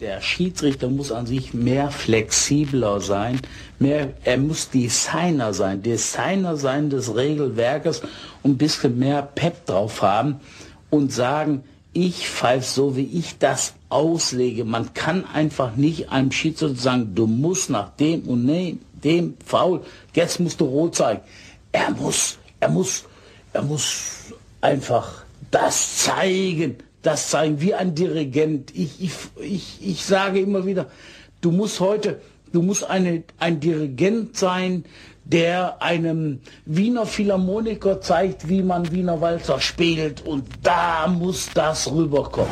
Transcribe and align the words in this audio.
Der 0.00 0.22
Schiedsrichter 0.22 0.88
muss 0.88 1.12
an 1.12 1.26
sich 1.26 1.52
mehr 1.52 1.90
flexibler 1.90 3.02
sein, 3.02 3.38
mehr, 3.78 4.14
er 4.24 4.38
muss 4.38 4.70
Designer 4.70 5.52
sein, 5.52 5.82
Designer 5.82 6.56
sein 6.56 6.88
des 6.88 7.14
Regelwerkes 7.14 8.00
und 8.42 8.52
ein 8.52 8.56
bisschen 8.56 8.98
mehr 8.98 9.20
Pep 9.20 9.66
drauf 9.66 10.00
haben 10.00 10.40
und 10.88 11.12
sagen, 11.12 11.64
ich 11.92 12.26
pfeife 12.26 12.64
so, 12.64 12.96
wie 12.96 13.04
ich 13.12 13.36
das 13.38 13.74
auslege. 13.90 14.64
Man 14.64 14.94
kann 14.94 15.26
einfach 15.26 15.76
nicht 15.76 16.08
einem 16.08 16.32
Schiedsrichter 16.32 16.80
sagen, 16.80 17.14
du 17.14 17.26
musst 17.26 17.68
nach 17.68 17.90
dem 17.96 18.22
und 18.22 18.46
dem 19.04 19.34
faul, 19.44 19.82
jetzt 20.14 20.40
musst 20.40 20.62
du 20.62 20.64
rot 20.64 20.94
zeigen. 20.94 21.20
Er 21.72 21.90
muss, 21.90 22.38
er 22.58 22.70
muss, 22.70 23.04
er 23.52 23.62
muss 23.62 24.32
einfach 24.62 25.24
das 25.50 25.98
zeigen, 25.98 26.78
das 27.02 27.30
zeigen, 27.30 27.60
wie 27.60 27.74
ein 27.74 27.94
Dirigent. 27.94 28.74
Ich, 28.76 29.02
ich, 29.02 29.12
ich, 29.40 29.78
ich 29.80 30.04
sage 30.04 30.40
immer 30.40 30.66
wieder, 30.66 30.86
du 31.40 31.50
musst 31.50 31.80
heute, 31.80 32.20
du 32.52 32.62
musst 32.62 32.84
eine, 32.84 33.22
ein 33.38 33.60
Dirigent 33.60 34.36
sein, 34.36 34.84
der 35.24 35.80
einem 35.80 36.40
Wiener 36.66 37.06
Philharmoniker 37.06 38.00
zeigt, 38.00 38.48
wie 38.48 38.62
man 38.62 38.90
Wiener 38.90 39.20
Walzer 39.20 39.60
spielt. 39.60 40.26
Und 40.26 40.46
da 40.62 41.06
muss 41.06 41.48
das 41.54 41.90
rüberkommen. 41.90 42.50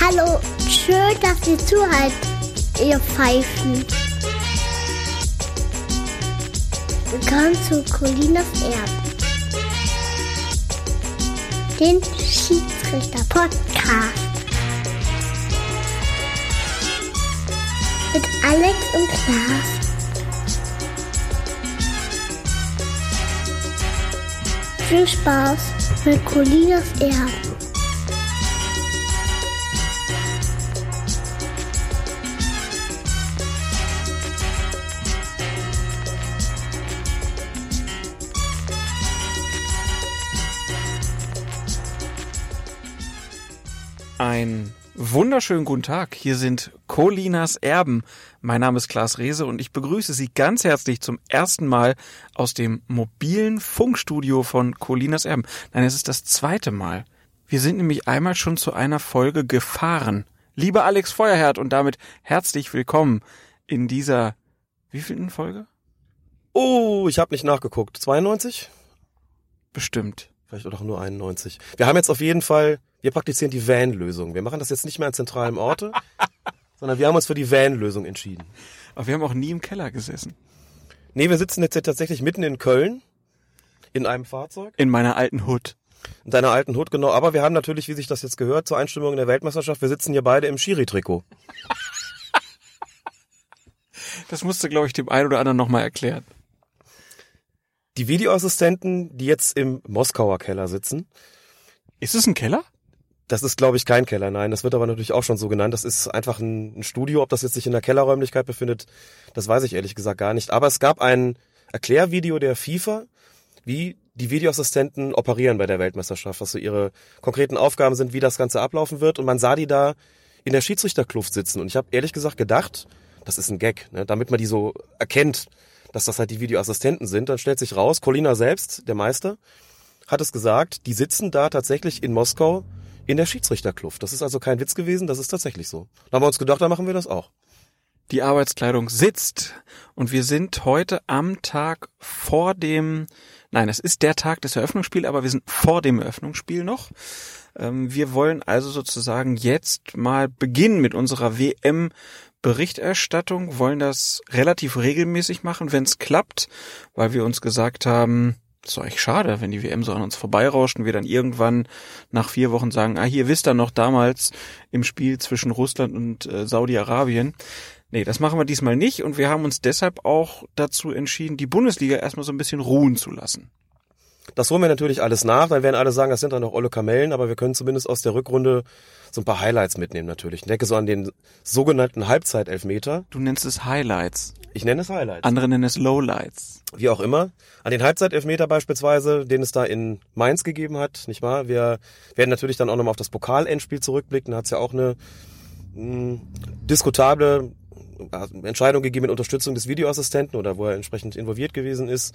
Hallo, 0.00 0.38
schön, 0.68 1.16
dass 1.22 1.48
ihr 1.48 1.58
zuhört, 1.58 2.12
ihr 2.84 2.98
Pfeifen. 2.98 4.03
Willkommen 7.14 7.54
zu 7.54 7.80
Colinas 7.96 8.46
Erben. 8.64 8.98
Den 11.78 12.02
Schiedsrichter-Podcast. 12.02 13.54
Mit 18.12 18.24
Alex 18.44 18.76
und 18.94 19.08
Klaas. 19.10 19.68
Viel 24.88 25.06
Spaß 25.06 25.60
mit 26.04 26.24
Colinas 26.24 26.82
Erben. 26.98 27.53
Wunderschönen 45.14 45.64
guten 45.64 45.84
Tag. 45.84 46.16
Hier 46.16 46.34
sind 46.34 46.72
Colinas 46.88 47.54
Erben. 47.54 48.02
Mein 48.40 48.60
Name 48.60 48.78
ist 48.78 48.88
Klaas 48.88 49.18
Rehse 49.18 49.46
und 49.46 49.60
ich 49.60 49.70
begrüße 49.70 50.12
Sie 50.12 50.28
ganz 50.34 50.64
herzlich 50.64 51.00
zum 51.00 51.20
ersten 51.28 51.68
Mal 51.68 51.94
aus 52.34 52.52
dem 52.52 52.82
mobilen 52.88 53.60
Funkstudio 53.60 54.42
von 54.42 54.74
Colinas 54.74 55.24
Erben. 55.24 55.44
Nein, 55.72 55.84
es 55.84 55.94
ist 55.94 56.08
das 56.08 56.24
zweite 56.24 56.72
Mal. 56.72 57.04
Wir 57.46 57.60
sind 57.60 57.76
nämlich 57.76 58.08
einmal 58.08 58.34
schon 58.34 58.56
zu 58.56 58.72
einer 58.72 58.98
Folge 58.98 59.46
gefahren. 59.46 60.24
Lieber 60.56 60.84
Alex 60.84 61.12
Feuerherd 61.12 61.58
und 61.58 61.72
damit 61.72 61.96
herzlich 62.22 62.74
willkommen 62.74 63.20
in 63.68 63.86
dieser 63.86 64.34
wievielten 64.90 65.30
Folge? 65.30 65.68
Oh, 66.52 67.06
ich 67.08 67.20
habe 67.20 67.32
nicht 67.32 67.44
nachgeguckt. 67.44 67.98
92? 67.98 68.68
Bestimmt. 69.72 70.33
Vielleicht 70.60 70.80
auch 70.80 70.84
nur 70.84 71.00
91. 71.00 71.58
Wir 71.76 71.86
haben 71.86 71.96
jetzt 71.96 72.10
auf 72.10 72.20
jeden 72.20 72.42
Fall 72.42 72.78
wir 73.04 73.10
praktizieren 73.10 73.50
die 73.50 73.68
Van-Lösung. 73.68 74.34
Wir 74.34 74.40
machen 74.40 74.60
das 74.60 74.70
jetzt 74.70 74.86
nicht 74.86 74.98
mehr 74.98 75.08
an 75.08 75.12
zentralen 75.12 75.58
Orte, 75.58 75.92
sondern 76.80 76.98
wir 76.98 77.06
haben 77.06 77.14
uns 77.14 77.26
für 77.26 77.34
die 77.34 77.50
Van-Lösung 77.50 78.06
entschieden. 78.06 78.44
Aber 78.94 79.06
wir 79.06 79.12
haben 79.12 79.22
auch 79.22 79.34
nie 79.34 79.50
im 79.50 79.60
Keller 79.60 79.90
gesessen. 79.90 80.32
Nee, 81.12 81.28
wir 81.28 81.36
sitzen 81.36 81.60
jetzt 81.60 81.74
tatsächlich 81.74 82.22
mitten 82.22 82.42
in 82.42 82.56
Köln 82.56 83.02
in 83.92 84.06
einem 84.06 84.24
Fahrzeug. 84.24 84.72
In 84.78 84.88
meiner 84.88 85.18
alten 85.18 85.46
Hut. 85.46 85.76
In 86.24 86.30
deiner 86.30 86.48
alten 86.48 86.76
Hut, 86.76 86.90
genau. 86.90 87.10
Aber 87.10 87.34
wir 87.34 87.42
haben 87.42 87.52
natürlich, 87.52 87.88
wie 87.88 87.92
sich 87.92 88.06
das 88.06 88.22
jetzt 88.22 88.38
gehört, 88.38 88.66
zur 88.66 88.78
Einstimmung 88.78 89.10
in 89.10 89.18
der 89.18 89.26
Weltmeisterschaft, 89.26 89.82
wir 89.82 89.90
sitzen 89.90 90.12
hier 90.12 90.22
beide 90.22 90.46
im 90.46 90.56
Schiri-Trikot. 90.56 91.22
Das 94.28 94.42
musste, 94.42 94.68
glaube 94.70 94.86
ich, 94.86 94.92
dem 94.94 95.10
einen 95.10 95.26
oder 95.26 95.38
anderen 95.38 95.56
nochmal 95.56 95.82
erklären. 95.82 96.24
Die 97.96 98.08
Videoassistenten, 98.08 99.16
die 99.16 99.26
jetzt 99.26 99.56
im 99.56 99.80
Moskauer 99.86 100.38
Keller 100.38 100.66
sitzen. 100.66 101.06
Ist 102.00 102.16
es 102.16 102.26
ein 102.26 102.34
Keller? 102.34 102.64
Das 103.28 103.42
ist, 103.42 103.56
glaube 103.56 103.76
ich, 103.76 103.84
kein 103.84 104.04
Keller, 104.04 104.30
nein. 104.30 104.50
Das 104.50 104.64
wird 104.64 104.74
aber 104.74 104.86
natürlich 104.86 105.12
auch 105.12 105.22
schon 105.22 105.36
so 105.36 105.48
genannt. 105.48 105.72
Das 105.72 105.84
ist 105.84 106.08
einfach 106.08 106.40
ein, 106.40 106.78
ein 106.78 106.82
Studio. 106.82 107.22
Ob 107.22 107.28
das 107.28 107.42
jetzt 107.42 107.54
sich 107.54 107.66
in 107.66 107.72
der 107.72 107.80
Kellerräumlichkeit 107.80 108.46
befindet, 108.46 108.86
das 109.32 109.46
weiß 109.46 109.62
ich 109.62 109.74
ehrlich 109.74 109.94
gesagt 109.94 110.18
gar 110.18 110.34
nicht. 110.34 110.50
Aber 110.50 110.66
es 110.66 110.80
gab 110.80 111.00
ein 111.00 111.38
Erklärvideo 111.72 112.38
der 112.38 112.56
FIFA, 112.56 113.04
wie 113.64 113.96
die 114.14 114.30
Videoassistenten 114.30 115.14
operieren 115.14 115.56
bei 115.56 115.66
der 115.66 115.78
Weltmeisterschaft, 115.78 116.40
was 116.40 116.52
so 116.52 116.58
ihre 116.58 116.90
konkreten 117.20 117.56
Aufgaben 117.56 117.94
sind, 117.94 118.12
wie 118.12 118.20
das 118.20 118.36
Ganze 118.36 118.60
ablaufen 118.60 119.00
wird. 119.00 119.20
Und 119.20 119.24
man 119.24 119.38
sah 119.38 119.54
die 119.54 119.68
da 119.68 119.94
in 120.42 120.52
der 120.52 120.60
Schiedsrichterkluft 120.60 121.32
sitzen. 121.32 121.60
Und 121.60 121.68
ich 121.68 121.76
habe 121.76 121.88
ehrlich 121.92 122.12
gesagt 122.12 122.36
gedacht, 122.36 122.86
das 123.24 123.38
ist 123.38 123.50
ein 123.50 123.58
Gag, 123.58 123.86
ne? 123.92 124.04
damit 124.04 124.30
man 124.30 124.38
die 124.38 124.46
so 124.46 124.74
erkennt, 124.98 125.46
dass 125.94 126.06
das 126.06 126.18
halt 126.18 126.30
die 126.30 126.40
Videoassistenten 126.40 127.06
sind. 127.06 127.28
Dann 127.28 127.38
stellt 127.38 127.60
sich 127.60 127.76
raus, 127.76 128.00
Colina 128.00 128.34
selbst, 128.34 128.88
der 128.88 128.96
Meister, 128.96 129.38
hat 130.08 130.20
es 130.20 130.32
gesagt, 130.32 130.86
die 130.86 130.92
sitzen 130.92 131.30
da 131.30 131.48
tatsächlich 131.48 132.02
in 132.02 132.12
Moskau 132.12 132.64
in 133.06 133.16
der 133.16 133.26
Schiedsrichterkluft. 133.26 134.02
Das 134.02 134.12
ist 134.12 134.20
also 134.20 134.40
kein 134.40 134.58
Witz 134.58 134.74
gewesen, 134.74 135.06
das 135.06 135.18
ist 135.18 135.28
tatsächlich 135.28 135.68
so. 135.68 135.86
Da 136.10 136.16
haben 136.16 136.22
wir 136.22 136.26
uns 136.26 136.40
gedacht, 136.40 136.60
da 136.60 136.68
machen 136.68 136.88
wir 136.88 136.94
das 136.94 137.06
auch. 137.06 137.30
Die 138.10 138.22
Arbeitskleidung 138.22 138.88
sitzt 138.90 139.54
und 139.94 140.10
wir 140.10 140.24
sind 140.24 140.64
heute 140.64 141.00
am 141.06 141.40
Tag 141.42 141.88
vor 141.98 142.54
dem, 142.54 143.06
nein, 143.52 143.68
es 143.68 143.78
ist 143.78 144.02
der 144.02 144.16
Tag 144.16 144.40
des 144.40 144.56
Eröffnungsspiels, 144.56 145.06
aber 145.06 145.22
wir 145.22 145.30
sind 145.30 145.44
vor 145.48 145.80
dem 145.80 146.00
Eröffnungsspiel 146.00 146.64
noch. 146.64 146.90
Ähm, 147.56 147.94
wir 147.94 148.12
wollen 148.12 148.42
also 148.42 148.68
sozusagen 148.68 149.36
jetzt 149.36 149.96
mal 149.96 150.28
beginnen 150.28 150.80
mit 150.80 150.92
unserer 150.92 151.38
WM 151.38 151.90
Berichterstattung, 152.44 153.58
wollen 153.58 153.78
das 153.78 154.20
relativ 154.28 154.76
regelmäßig 154.76 155.44
machen, 155.44 155.72
wenn 155.72 155.84
es 155.84 155.98
klappt, 155.98 156.48
weil 156.94 157.14
wir 157.14 157.24
uns 157.24 157.40
gesagt 157.40 157.86
haben, 157.86 158.36
ist 158.62 158.78
eigentlich 158.78 159.00
schade, 159.00 159.40
wenn 159.40 159.50
die 159.50 159.62
WM 159.62 159.82
so 159.82 159.94
an 159.94 160.02
uns 160.02 160.14
vorbeirauscht 160.14 160.78
und 160.78 160.84
wir 160.84 160.92
dann 160.92 161.06
irgendwann 161.06 161.66
nach 162.10 162.28
vier 162.28 162.52
Wochen 162.52 162.70
sagen, 162.70 162.98
ah, 162.98 163.04
hier 163.04 163.28
wisst 163.28 163.48
ihr 163.48 163.54
noch 163.54 163.70
damals 163.70 164.30
im 164.70 164.84
Spiel 164.84 165.18
zwischen 165.18 165.52
Russland 165.52 165.94
und 165.94 166.26
äh, 166.26 166.46
Saudi-Arabien. 166.46 167.32
Nee, 167.90 168.04
das 168.04 168.20
machen 168.20 168.38
wir 168.38 168.44
diesmal 168.44 168.76
nicht 168.76 169.02
und 169.02 169.16
wir 169.16 169.30
haben 169.30 169.44
uns 169.44 169.62
deshalb 169.62 170.04
auch 170.04 170.44
dazu 170.54 170.90
entschieden, 170.90 171.38
die 171.38 171.46
Bundesliga 171.46 171.96
erstmal 171.96 172.24
so 172.24 172.32
ein 172.32 172.38
bisschen 172.38 172.60
ruhen 172.60 172.96
zu 172.96 173.10
lassen. 173.10 173.50
Das 174.34 174.50
holen 174.50 174.62
wir 174.62 174.68
natürlich 174.68 175.02
alles 175.02 175.24
nach, 175.24 175.48
dann 175.48 175.62
werden 175.62 175.76
alle 175.76 175.92
sagen, 175.92 176.10
das 176.10 176.20
sind 176.20 176.32
dann 176.32 176.42
noch 176.42 176.52
olle 176.52 176.70
Kamellen, 176.70 177.12
aber 177.12 177.28
wir 177.28 177.36
können 177.36 177.54
zumindest 177.54 177.88
aus 177.88 178.02
der 178.02 178.14
Rückrunde 178.14 178.64
so 179.10 179.20
ein 179.20 179.24
paar 179.24 179.40
Highlights 179.40 179.78
mitnehmen 179.78 180.08
natürlich. 180.08 180.40
Ich 180.40 180.46
denke 180.46 180.66
so 180.66 180.74
an 180.76 180.86
den 180.86 181.10
sogenannten 181.42 182.08
Halbzeitelfmeter. 182.08 183.04
Du 183.10 183.18
nennst 183.20 183.44
es 183.44 183.64
Highlights. 183.64 184.34
Ich 184.54 184.64
nenne 184.64 184.82
es 184.82 184.88
Highlights. 184.88 185.24
Andere 185.24 185.48
nennen 185.48 185.64
es 185.64 185.76
Lowlights. 185.76 186.62
Wie 186.76 186.88
auch 186.88 187.00
immer. 187.00 187.30
An 187.62 187.70
den 187.70 187.82
Halbzeitelfmeter 187.82 188.46
beispielsweise, 188.46 189.24
den 189.24 189.42
es 189.42 189.52
da 189.52 189.64
in 189.64 190.00
Mainz 190.14 190.42
gegeben 190.42 190.78
hat, 190.78 191.04
nicht 191.06 191.22
wahr? 191.22 191.48
Wir 191.48 191.78
werden 192.14 192.30
natürlich 192.30 192.56
dann 192.56 192.70
auch 192.70 192.76
nochmal 192.76 192.90
auf 192.90 192.96
das 192.96 193.10
Pokalendspiel 193.10 193.80
zurückblicken. 193.80 194.32
Da 194.32 194.38
hat 194.38 194.44
es 194.46 194.50
ja 194.50 194.58
auch 194.58 194.72
eine 194.72 194.96
mh, 195.74 195.82
hm, 195.82 196.20
diskutable 196.62 197.52
äh, 198.12 198.46
Entscheidung 198.46 198.82
gegeben 198.82 199.02
mit 199.02 199.10
Unterstützung 199.10 199.54
des 199.54 199.68
Videoassistenten 199.68 200.38
oder 200.38 200.56
wo 200.56 200.66
er 200.66 200.74
entsprechend 200.74 201.14
involviert 201.14 201.54
gewesen 201.54 201.88
ist 201.88 202.14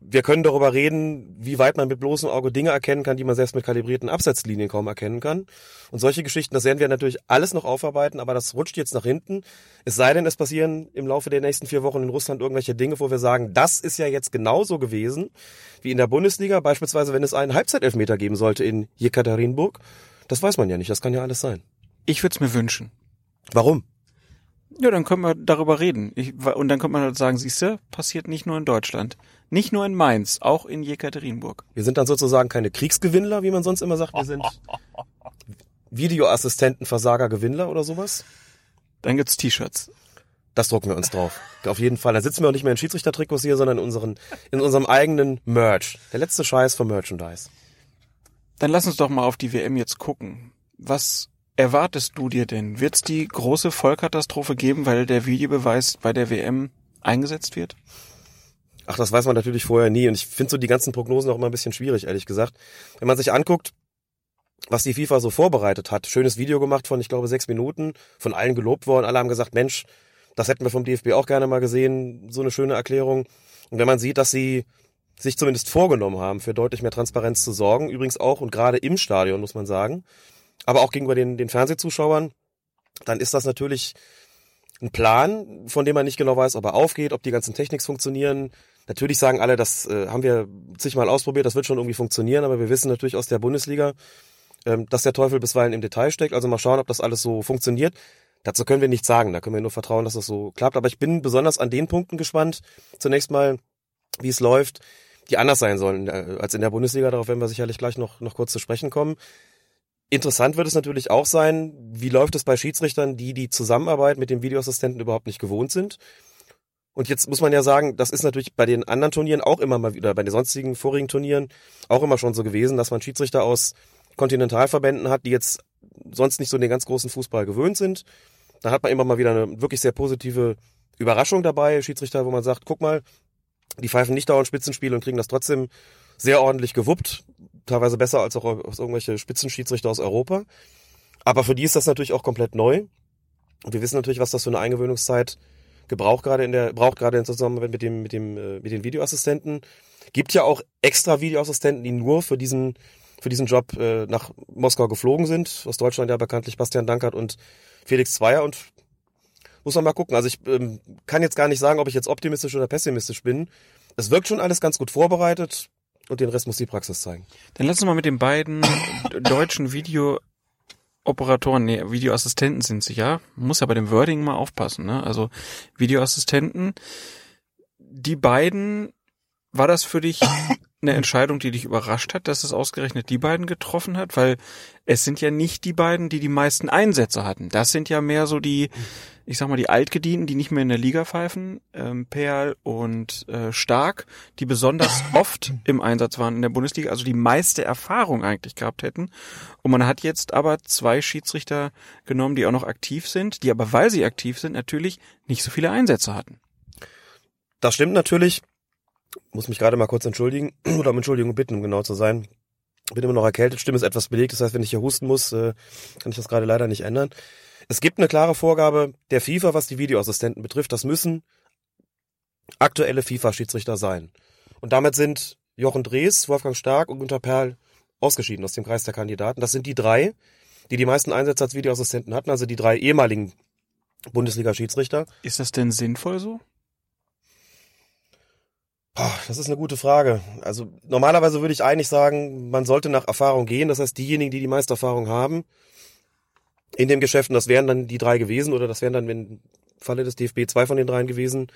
wir 0.00 0.22
können 0.22 0.42
darüber 0.42 0.72
reden, 0.72 1.36
wie 1.38 1.58
weit 1.58 1.76
man 1.76 1.86
mit 1.86 2.00
bloßem 2.00 2.28
Auge 2.28 2.50
Dinge 2.50 2.70
erkennen 2.70 3.02
kann, 3.02 3.18
die 3.18 3.24
man 3.24 3.34
selbst 3.34 3.54
mit 3.54 3.64
kalibrierten 3.64 4.08
Absatzlinien 4.08 4.68
kaum 4.68 4.86
erkennen 4.86 5.20
kann. 5.20 5.44
Und 5.90 5.98
solche 5.98 6.22
Geschichten, 6.22 6.54
das 6.54 6.64
werden 6.64 6.78
wir 6.78 6.88
natürlich 6.88 7.18
alles 7.26 7.52
noch 7.52 7.64
aufarbeiten, 7.64 8.18
aber 8.18 8.32
das 8.32 8.54
rutscht 8.54 8.78
jetzt 8.78 8.94
nach 8.94 9.04
hinten. 9.04 9.42
Es 9.84 9.96
sei 9.96 10.14
denn, 10.14 10.24
es 10.24 10.36
passieren 10.36 10.88
im 10.94 11.06
Laufe 11.06 11.28
der 11.28 11.42
nächsten 11.42 11.66
vier 11.66 11.82
Wochen 11.82 12.02
in 12.02 12.08
Russland 12.08 12.40
irgendwelche 12.40 12.74
Dinge, 12.74 12.98
wo 12.98 13.10
wir 13.10 13.18
sagen, 13.18 13.52
das 13.52 13.80
ist 13.80 13.98
ja 13.98 14.06
jetzt 14.06 14.32
genauso 14.32 14.78
gewesen 14.78 15.30
wie 15.82 15.90
in 15.90 15.98
der 15.98 16.06
Bundesliga, 16.06 16.60
beispielsweise 16.60 17.12
wenn 17.12 17.22
es 17.22 17.34
einen 17.34 17.54
Halbzeitelfmeter 17.54 18.16
geben 18.16 18.36
sollte 18.36 18.64
in 18.64 18.88
Jekaterinburg. 18.96 19.78
Das 20.28 20.42
weiß 20.42 20.56
man 20.56 20.70
ja 20.70 20.78
nicht, 20.78 20.90
das 20.90 21.02
kann 21.02 21.12
ja 21.12 21.22
alles 21.22 21.40
sein. 21.40 21.62
Ich 22.06 22.22
würde 22.22 22.34
es 22.34 22.40
mir 22.40 22.54
wünschen. 22.54 22.90
Warum? 23.52 23.84
Ja, 24.78 24.90
dann 24.90 25.04
können 25.04 25.22
wir 25.22 25.34
darüber 25.34 25.80
reden. 25.80 26.12
Ich, 26.14 26.34
und 26.34 26.68
dann 26.68 26.78
könnte 26.78 26.92
man 26.92 27.02
halt 27.02 27.16
sagen, 27.16 27.36
siehste, 27.36 27.80
passiert 27.90 28.28
nicht 28.28 28.46
nur 28.46 28.56
in 28.56 28.64
Deutschland. 28.64 29.16
Nicht 29.50 29.72
nur 29.72 29.84
in 29.84 29.94
Mainz, 29.94 30.38
auch 30.40 30.64
in 30.64 30.82
Jekaterinburg. 30.82 31.64
Wir 31.74 31.82
sind 31.82 31.98
dann 31.98 32.06
sozusagen 32.06 32.48
keine 32.48 32.70
Kriegsgewinnler, 32.70 33.42
wie 33.42 33.50
man 33.50 33.64
sonst 33.64 33.82
immer 33.82 33.96
sagt. 33.96 34.14
Wir 34.14 34.24
sind 34.24 34.44
Videoassistenten, 35.90 36.86
Versager, 36.86 37.28
Gewinnler 37.28 37.68
oder 37.68 37.82
sowas. 37.82 38.24
Dann 39.02 39.16
gibt's 39.16 39.36
T-Shirts. 39.36 39.90
Das 40.54 40.68
drucken 40.68 40.88
wir 40.88 40.96
uns 40.96 41.10
drauf. 41.10 41.40
Auf 41.64 41.78
jeden 41.78 41.96
Fall. 41.96 42.14
Da 42.14 42.20
sitzen 42.20 42.42
wir 42.42 42.48
auch 42.48 42.52
nicht 42.52 42.64
mehr 42.64 42.72
in 42.72 42.76
Schiedsrichtertrikots 42.76 43.42
hier, 43.42 43.56
sondern 43.56 43.78
in, 43.78 43.84
unseren, 43.84 44.16
in 44.50 44.60
unserem 44.60 44.86
eigenen 44.86 45.40
Merch. 45.44 45.98
Der 46.12 46.20
letzte 46.20 46.44
Scheiß 46.44 46.74
vom 46.74 46.88
Merchandise. 46.88 47.48
Dann 48.58 48.70
lass 48.70 48.86
uns 48.86 48.96
doch 48.96 49.08
mal 49.08 49.24
auf 49.24 49.36
die 49.36 49.52
WM 49.52 49.76
jetzt 49.76 49.98
gucken. 49.98 50.52
Was 50.76 51.28
erwartest 51.60 52.12
du 52.16 52.28
dir 52.28 52.46
denn? 52.46 52.80
Wird 52.80 52.94
es 52.96 53.02
die 53.02 53.28
große 53.28 53.70
Vollkatastrophe 53.70 54.56
geben, 54.56 54.86
weil 54.86 55.06
der 55.06 55.26
Videobeweis 55.26 55.98
bei 56.00 56.12
der 56.12 56.30
WM 56.30 56.70
eingesetzt 57.02 57.54
wird? 57.54 57.76
Ach, 58.86 58.96
das 58.96 59.12
weiß 59.12 59.26
man 59.26 59.36
natürlich 59.36 59.64
vorher 59.64 59.90
nie. 59.90 60.08
Und 60.08 60.14
ich 60.14 60.26
finde 60.26 60.50
so 60.50 60.56
die 60.56 60.66
ganzen 60.66 60.92
Prognosen 60.92 61.30
auch 61.30 61.36
immer 61.36 61.46
ein 61.46 61.52
bisschen 61.52 61.72
schwierig, 61.72 62.06
ehrlich 62.06 62.26
gesagt. 62.26 62.54
Wenn 62.98 63.08
man 63.08 63.16
sich 63.16 63.32
anguckt, 63.32 63.72
was 64.68 64.82
die 64.82 64.94
FIFA 64.94 65.20
so 65.20 65.30
vorbereitet 65.30 65.90
hat, 65.90 66.06
schönes 66.06 66.36
Video 66.36 66.60
gemacht 66.60 66.88
von, 66.88 67.00
ich 67.00 67.08
glaube, 67.08 67.28
sechs 67.28 67.46
Minuten, 67.46 67.94
von 68.18 68.34
allen 68.34 68.54
gelobt 68.54 68.86
worden. 68.86 69.04
Alle 69.04 69.18
haben 69.18 69.28
gesagt, 69.28 69.54
Mensch, 69.54 69.84
das 70.36 70.48
hätten 70.48 70.64
wir 70.64 70.70
vom 70.70 70.84
DFB 70.84 71.12
auch 71.12 71.26
gerne 71.26 71.46
mal 71.46 71.60
gesehen, 71.60 72.30
so 72.30 72.40
eine 72.40 72.50
schöne 72.50 72.74
Erklärung. 72.74 73.26
Und 73.70 73.78
wenn 73.78 73.86
man 73.86 73.98
sieht, 73.98 74.18
dass 74.18 74.30
sie 74.30 74.64
sich 75.18 75.36
zumindest 75.36 75.68
vorgenommen 75.68 76.18
haben, 76.18 76.40
für 76.40 76.54
deutlich 76.54 76.82
mehr 76.82 76.90
Transparenz 76.90 77.44
zu 77.44 77.52
sorgen, 77.52 77.90
übrigens 77.90 78.18
auch 78.18 78.40
und 78.40 78.50
gerade 78.50 78.78
im 78.78 78.96
Stadion, 78.96 79.40
muss 79.40 79.54
man 79.54 79.66
sagen, 79.66 80.04
aber 80.66 80.80
auch 80.82 80.92
gegenüber 80.92 81.14
den, 81.14 81.36
den 81.36 81.48
Fernsehzuschauern, 81.48 82.32
dann 83.04 83.20
ist 83.20 83.34
das 83.34 83.44
natürlich 83.44 83.94
ein 84.82 84.90
Plan, 84.90 85.68
von 85.68 85.84
dem 85.84 85.94
man 85.94 86.06
nicht 86.06 86.16
genau 86.16 86.36
weiß, 86.36 86.56
ob 86.56 86.64
er 86.64 86.74
aufgeht, 86.74 87.12
ob 87.12 87.22
die 87.22 87.30
ganzen 87.30 87.54
Techniks 87.54 87.86
funktionieren. 87.86 88.50
Natürlich 88.88 89.18
sagen 89.18 89.40
alle, 89.40 89.56
das 89.56 89.86
äh, 89.86 90.08
haben 90.08 90.22
wir 90.22 90.48
zigmal 90.78 91.08
ausprobiert, 91.08 91.46
das 91.46 91.54
wird 91.54 91.66
schon 91.66 91.78
irgendwie 91.78 91.94
funktionieren, 91.94 92.44
aber 92.44 92.58
wir 92.58 92.68
wissen 92.68 92.88
natürlich 92.88 93.16
aus 93.16 93.26
der 93.26 93.38
Bundesliga, 93.38 93.92
ähm, 94.66 94.86
dass 94.88 95.02
der 95.02 95.12
Teufel 95.12 95.38
bisweilen 95.38 95.72
im 95.72 95.80
Detail 95.80 96.10
steckt. 96.10 96.34
Also 96.34 96.48
mal 96.48 96.58
schauen, 96.58 96.78
ob 96.78 96.86
das 96.86 97.00
alles 97.00 97.22
so 97.22 97.42
funktioniert. 97.42 97.94
Dazu 98.42 98.64
können 98.64 98.80
wir 98.80 98.88
nichts 98.88 99.06
sagen, 99.06 99.32
da 99.32 99.40
können 99.40 99.54
wir 99.54 99.60
nur 99.60 99.70
vertrauen, 99.70 100.04
dass 100.04 100.14
das 100.14 100.26
so 100.26 100.50
klappt. 100.52 100.76
Aber 100.76 100.88
ich 100.88 100.98
bin 100.98 101.20
besonders 101.20 101.58
an 101.58 101.68
den 101.68 101.88
Punkten 101.88 102.16
gespannt. 102.16 102.60
Zunächst 102.98 103.30
mal, 103.30 103.58
wie 104.18 104.28
es 104.28 104.40
läuft, 104.40 104.80
die 105.28 105.36
anders 105.36 105.58
sein 105.58 105.78
sollen 105.78 106.08
äh, 106.08 106.38
als 106.40 106.54
in 106.54 106.62
der 106.62 106.70
Bundesliga. 106.70 107.10
Darauf 107.10 107.28
werden 107.28 107.40
wir 107.40 107.48
sicherlich 107.48 107.76
gleich 107.76 107.98
noch, 107.98 108.20
noch 108.20 108.34
kurz 108.34 108.52
zu 108.52 108.58
sprechen 108.58 108.88
kommen. 108.88 109.16
Interessant 110.12 110.56
wird 110.56 110.66
es 110.66 110.74
natürlich 110.74 111.10
auch 111.10 111.24
sein, 111.24 111.72
wie 111.92 112.08
läuft 112.08 112.34
es 112.34 112.42
bei 112.42 112.56
Schiedsrichtern, 112.56 113.16
die 113.16 113.32
die 113.32 113.48
Zusammenarbeit 113.48 114.18
mit 114.18 114.28
dem 114.28 114.42
Videoassistenten 114.42 115.00
überhaupt 115.00 115.26
nicht 115.26 115.38
gewohnt 115.38 115.70
sind. 115.70 115.98
Und 116.94 117.08
jetzt 117.08 117.28
muss 117.28 117.40
man 117.40 117.52
ja 117.52 117.62
sagen, 117.62 117.96
das 117.96 118.10
ist 118.10 118.24
natürlich 118.24 118.54
bei 118.56 118.66
den 118.66 118.82
anderen 118.84 119.12
Turnieren 119.12 119.40
auch 119.40 119.60
immer 119.60 119.78
mal 119.78 119.94
wieder, 119.94 120.12
bei 120.12 120.24
den 120.24 120.32
sonstigen 120.32 120.74
vorigen 120.74 121.06
Turnieren 121.06 121.48
auch 121.88 122.02
immer 122.02 122.18
schon 122.18 122.34
so 122.34 122.42
gewesen, 122.42 122.76
dass 122.76 122.90
man 122.90 123.00
Schiedsrichter 123.00 123.44
aus 123.44 123.74
Kontinentalverbänden 124.16 125.08
hat, 125.08 125.24
die 125.24 125.30
jetzt 125.30 125.60
sonst 126.12 126.40
nicht 126.40 126.50
so 126.50 126.58
den 126.58 126.68
ganz 126.68 126.86
großen 126.86 127.08
Fußball 127.08 127.46
gewöhnt 127.46 127.76
sind. 127.76 128.02
Da 128.62 128.72
hat 128.72 128.82
man 128.82 128.90
immer 128.90 129.04
mal 129.04 129.18
wieder 129.18 129.30
eine 129.30 129.62
wirklich 129.62 129.80
sehr 129.80 129.92
positive 129.92 130.56
Überraschung 130.98 131.44
dabei, 131.44 131.80
Schiedsrichter, 131.82 132.26
wo 132.26 132.32
man 132.32 132.42
sagt, 132.42 132.64
guck 132.66 132.80
mal, 132.80 133.02
die 133.78 133.88
pfeifen 133.88 134.14
nicht 134.14 134.28
dauernd 134.28 134.48
Spitzenspiele 134.48 134.94
und 134.94 135.04
kriegen 135.04 135.16
das 135.16 135.28
trotzdem 135.28 135.68
sehr 136.18 136.42
ordentlich 136.42 136.74
gewuppt, 136.74 137.24
teilweise 137.70 137.96
besser 137.96 138.20
als 138.20 138.36
auch 138.36 138.44
irgendwelche 138.44 139.18
Spitzenschiedsrichter 139.18 139.90
aus 139.90 139.98
Europa. 139.98 140.44
Aber 141.24 141.44
für 141.44 141.54
die 141.54 141.64
ist 141.64 141.76
das 141.76 141.86
natürlich 141.86 142.12
auch 142.12 142.22
komplett 142.22 142.54
neu. 142.54 142.84
Und 143.64 143.74
wir 143.74 143.82
wissen 143.82 143.96
natürlich, 143.96 144.20
was 144.20 144.30
das 144.30 144.44
für 144.44 144.50
eine 144.50 144.58
Eingewöhnungszeit 144.58 145.38
gebraucht 145.88 146.22
gerade 146.22 146.44
in 146.44 146.52
der 146.52 146.72
braucht 146.72 146.98
gerade 146.98 147.18
in 147.18 147.24
Zusammenarbeit 147.24 147.72
mit 147.72 147.82
dem 147.82 148.02
mit 148.02 148.12
dem 148.12 148.38
äh, 148.38 148.60
mit 148.60 148.72
den 148.72 148.84
Videoassistenten. 148.84 149.60
Gibt 150.12 150.32
ja 150.32 150.44
auch 150.44 150.62
extra 150.80 151.20
Videoassistenten, 151.20 151.84
die 151.84 151.90
nur 151.90 152.22
für 152.22 152.38
diesen 152.38 152.74
für 153.20 153.28
diesen 153.28 153.46
Job 153.46 153.76
äh, 153.76 154.06
nach 154.06 154.30
Moskau 154.54 154.88
geflogen 154.88 155.26
sind. 155.26 155.64
Aus 155.66 155.76
Deutschland 155.76 156.08
ja 156.08 156.16
bekanntlich 156.16 156.56
Bastian 156.56 156.86
Dankert 156.86 157.14
und 157.14 157.36
Felix 157.84 158.14
Zweier 158.14 158.44
und 158.44 158.56
muss 159.64 159.74
man 159.74 159.84
mal 159.84 159.92
gucken. 159.92 160.14
Also 160.16 160.28
ich 160.28 160.38
ähm, 160.46 160.80
kann 161.04 161.22
jetzt 161.22 161.36
gar 161.36 161.48
nicht 161.48 161.58
sagen, 161.58 161.80
ob 161.80 161.88
ich 161.88 161.94
jetzt 161.94 162.08
optimistisch 162.08 162.54
oder 162.54 162.66
pessimistisch 162.66 163.22
bin. 163.22 163.50
Es 163.96 164.10
wirkt 164.10 164.28
schon 164.28 164.40
alles 164.40 164.60
ganz 164.60 164.78
gut 164.78 164.90
vorbereitet 164.90 165.68
und 166.10 166.20
den 166.20 166.28
Rest 166.28 166.46
muss 166.46 166.56
die 166.56 166.66
Praxis 166.66 167.00
zeigen. 167.00 167.24
Dann 167.54 167.66
lass 167.66 167.78
uns 167.78 167.86
mal 167.86 167.94
mit 167.94 168.04
den 168.04 168.18
beiden 168.18 168.62
deutschen 169.22 169.72
Videooperatoren, 169.72 171.64
nee, 171.64 171.82
Videoassistenten 171.86 172.62
sind 172.62 172.82
sie, 172.82 172.94
ja. 172.94 173.20
Muss 173.36 173.60
ja 173.60 173.66
bei 173.66 173.74
dem 173.74 173.90
Wording 173.90 174.22
mal 174.22 174.34
aufpassen, 174.34 174.84
ne? 174.84 175.04
Also 175.04 175.30
Videoassistenten, 175.76 176.74
die 177.78 178.16
beiden, 178.16 178.92
war 179.52 179.68
das 179.68 179.84
für 179.84 180.00
dich 180.00 180.20
eine 180.82 180.92
Entscheidung, 180.92 181.38
die 181.38 181.50
dich 181.50 181.64
überrascht 181.64 182.14
hat, 182.14 182.26
dass 182.26 182.44
es 182.44 182.52
ausgerechnet 182.52 183.10
die 183.10 183.18
beiden 183.18 183.46
getroffen 183.46 183.96
hat? 183.96 184.16
Weil 184.16 184.36
es 184.86 185.04
sind 185.04 185.20
ja 185.20 185.30
nicht 185.30 185.64
die 185.64 185.72
beiden, 185.72 186.08
die 186.08 186.20
die 186.20 186.28
meisten 186.28 186.68
Einsätze 186.68 187.24
hatten. 187.24 187.48
Das 187.48 187.70
sind 187.70 187.88
ja 187.88 188.00
mehr 188.00 188.26
so 188.26 188.40
die, 188.40 188.70
ich 189.26 189.38
sag 189.38 189.48
mal, 189.48 189.56
die 189.56 189.68
Altgedienten, 189.68 190.26
die 190.26 190.34
nicht 190.34 190.50
mehr 190.50 190.62
in 190.62 190.68
der 190.68 190.78
Liga 190.78 191.04
pfeifen, 191.04 191.60
ähm, 191.74 192.06
Perl 192.06 192.56
und 192.62 193.28
äh, 193.28 193.52
Stark, 193.52 194.06
die 194.38 194.46
besonders 194.46 195.02
oft 195.12 195.52
im 195.64 195.80
Einsatz 195.80 196.18
waren 196.18 196.36
in 196.36 196.42
der 196.42 196.48
Bundesliga, 196.48 196.90
also 196.90 197.04
die 197.04 197.14
meiste 197.14 197.64
Erfahrung 197.64 198.24
eigentlich 198.24 198.54
gehabt 198.54 198.82
hätten. 198.82 199.10
Und 199.62 199.70
man 199.70 199.86
hat 199.86 200.02
jetzt 200.02 200.32
aber 200.32 200.58
zwei 200.60 201.02
Schiedsrichter 201.02 201.72
genommen, 202.06 202.36
die 202.36 202.46
auch 202.46 202.52
noch 202.52 202.64
aktiv 202.64 203.06
sind, 203.06 203.42
die 203.42 203.50
aber, 203.50 203.72
weil 203.72 203.90
sie 203.90 204.04
aktiv 204.04 204.38
sind, 204.38 204.52
natürlich 204.52 204.98
nicht 205.26 205.42
so 205.42 205.50
viele 205.50 205.70
Einsätze 205.70 206.14
hatten. 206.14 206.40
Das 207.60 207.74
stimmt 207.74 207.92
natürlich 207.92 208.40
muss 209.32 209.48
mich 209.48 209.58
gerade 209.58 209.76
mal 209.76 209.86
kurz 209.86 210.04
entschuldigen 210.04 210.52
oder 210.78 210.90
um 210.90 210.96
Entschuldigung 210.96 211.34
bitten, 211.34 211.54
um 211.54 211.62
genau 211.62 211.82
zu 211.82 211.94
sein. 211.94 212.28
Bin 212.92 213.04
immer 213.04 213.12
noch 213.12 213.24
erkältet, 213.24 213.60
Stimme 213.60 213.76
ist 213.76 213.82
etwas 213.82 214.08
belegt, 214.08 214.32
das 214.32 214.40
heißt, 214.40 214.52
wenn 214.54 214.62
ich 214.62 214.70
hier 214.70 214.80
husten 214.80 215.06
muss, 215.06 215.32
äh, 215.32 215.54
kann 216.00 216.10
ich 216.10 216.16
das 216.16 216.28
gerade 216.28 216.46
leider 216.46 216.66
nicht 216.66 216.80
ändern. 216.80 217.10
Es 217.68 217.80
gibt 217.80 217.98
eine 217.98 218.08
klare 218.08 218.34
Vorgabe 218.34 218.94
der 219.12 219.20
FIFA, 219.20 219.54
was 219.54 219.68
die 219.68 219.78
Videoassistenten 219.78 220.42
betrifft. 220.42 220.72
Das 220.72 220.82
müssen 220.82 221.22
aktuelle 222.58 223.02
FIFA-Schiedsrichter 223.02 223.76
sein. 223.76 224.10
Und 224.60 224.72
damit 224.72 224.96
sind 224.96 225.38
Jochen 225.56 225.84
Drees, 225.84 226.28
Wolfgang 226.28 226.56
Stark 226.56 226.88
und 226.88 226.98
Günter 226.98 227.20
Perl 227.20 227.56
ausgeschieden 228.00 228.44
aus 228.44 228.52
dem 228.52 228.64
Kreis 228.64 228.82
der 228.82 228.94
Kandidaten. 228.94 229.40
Das 229.40 229.52
sind 229.52 229.66
die 229.66 229.74
drei, 229.74 230.14
die 230.70 230.76
die 230.76 230.86
meisten 230.86 231.12
Einsätze 231.12 231.44
als 231.44 231.54
Videoassistenten 231.54 232.14
hatten, 232.14 232.30
also 232.30 232.46
die 232.46 232.56
drei 232.56 232.76
ehemaligen 232.76 233.32
Bundesliga-Schiedsrichter. 234.12 235.06
Ist 235.22 235.38
das 235.38 235.52
denn 235.52 235.70
sinnvoll 235.70 236.18
so? 236.18 236.40
Das 238.94 239.38
ist 239.38 239.46
eine 239.46 239.56
gute 239.56 239.76
Frage. 239.76 240.20
Also 240.42 240.72
normalerweise 240.82 241.40
würde 241.40 241.52
ich 241.52 241.62
eigentlich 241.62 241.88
sagen, 241.88 242.50
man 242.50 242.64
sollte 242.64 242.88
nach 242.88 243.06
Erfahrung 243.06 243.46
gehen. 243.46 243.68
Das 243.68 243.78
heißt, 243.78 243.96
diejenigen, 243.96 244.30
die 244.30 244.40
die 244.40 244.46
meiste 244.48 244.74
Erfahrung 244.74 245.08
haben 245.08 245.44
in 246.76 246.88
dem 246.88 247.00
Geschäft, 247.00 247.30
und 247.30 247.34
das 247.34 247.48
wären 247.48 247.66
dann 247.66 247.86
die 247.86 247.98
drei 247.98 248.18
gewesen 248.18 248.52
oder 248.52 248.66
das 248.66 248.82
wären 248.82 248.92
dann, 248.92 249.08
wenn 249.08 249.40
Falle 249.78 250.04
des 250.04 250.16
DFB 250.16 250.46
zwei 250.48 250.66
von 250.66 250.76
den 250.76 250.86
dreien 250.86 251.06
gewesen, 251.06 251.48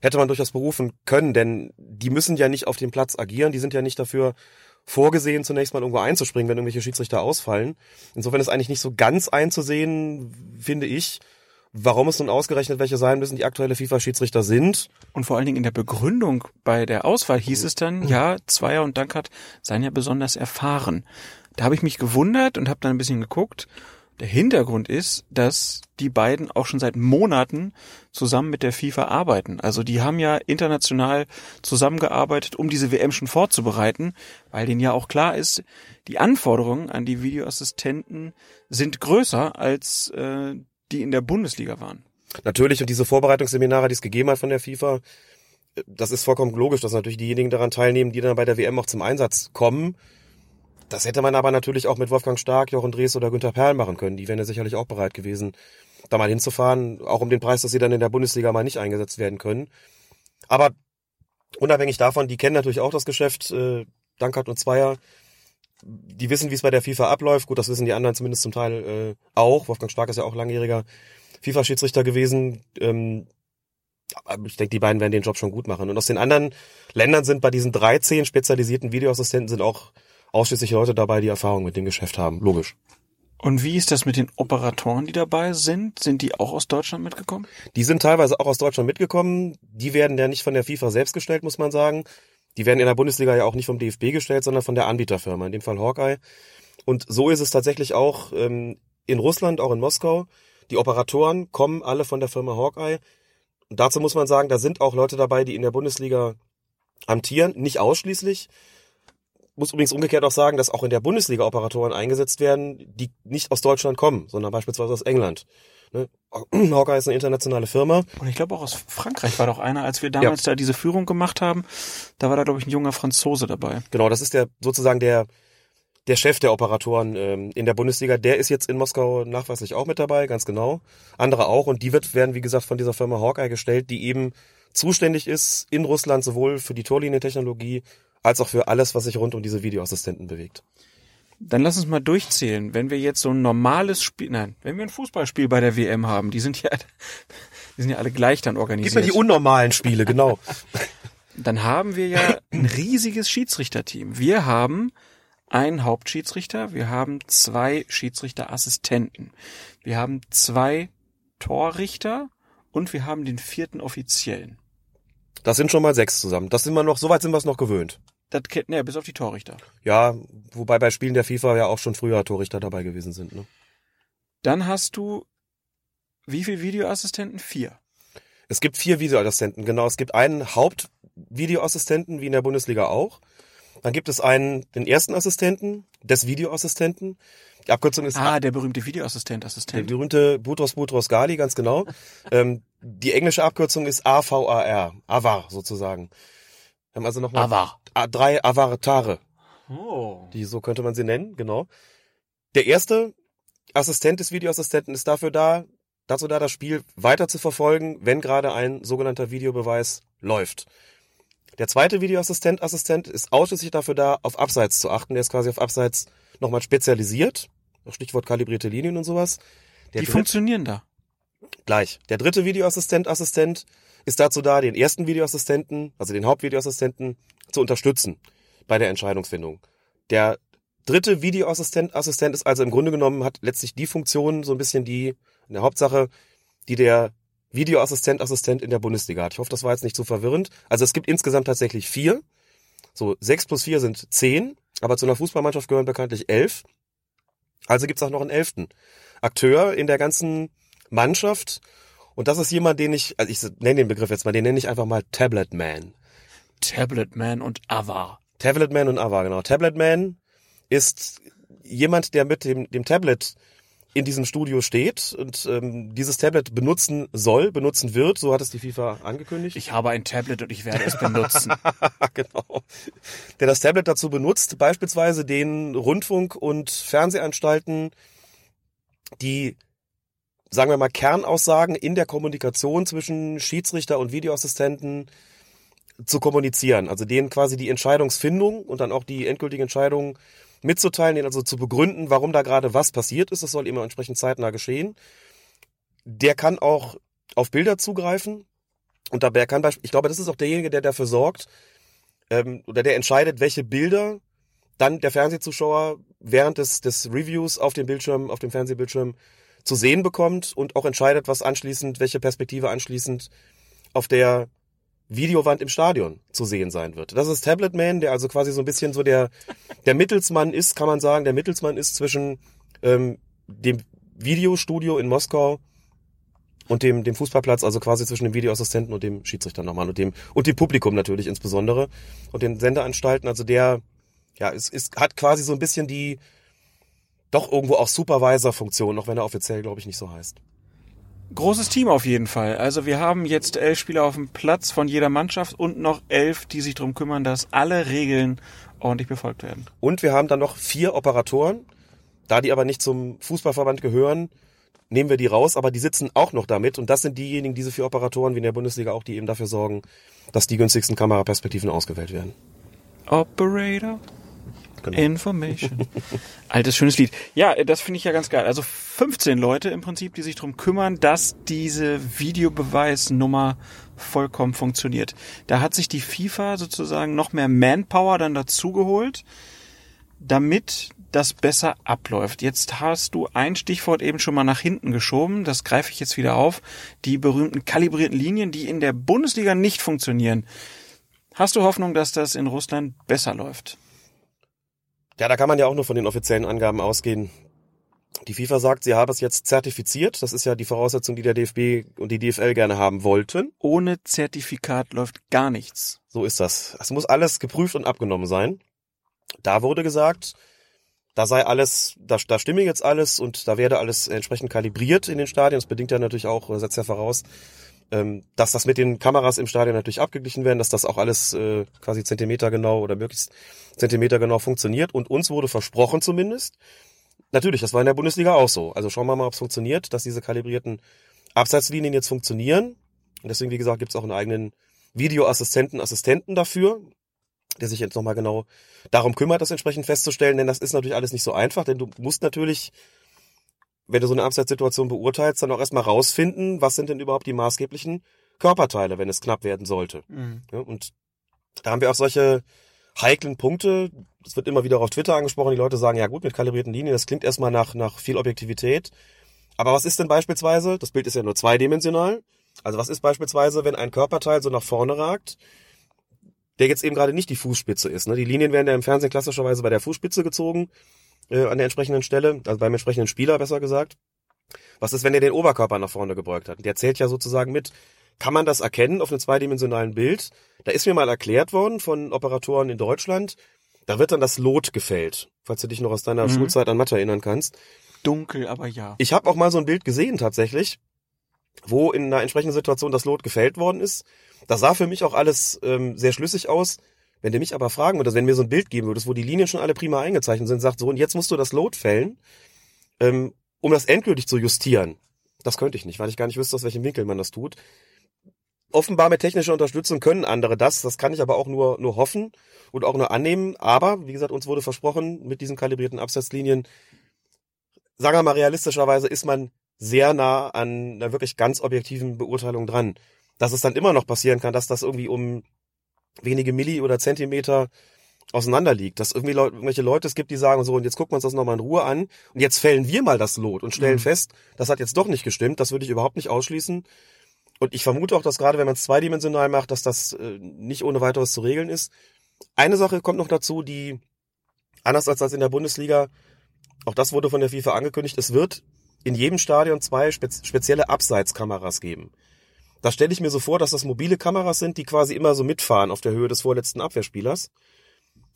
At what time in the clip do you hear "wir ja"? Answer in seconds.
151.94-152.38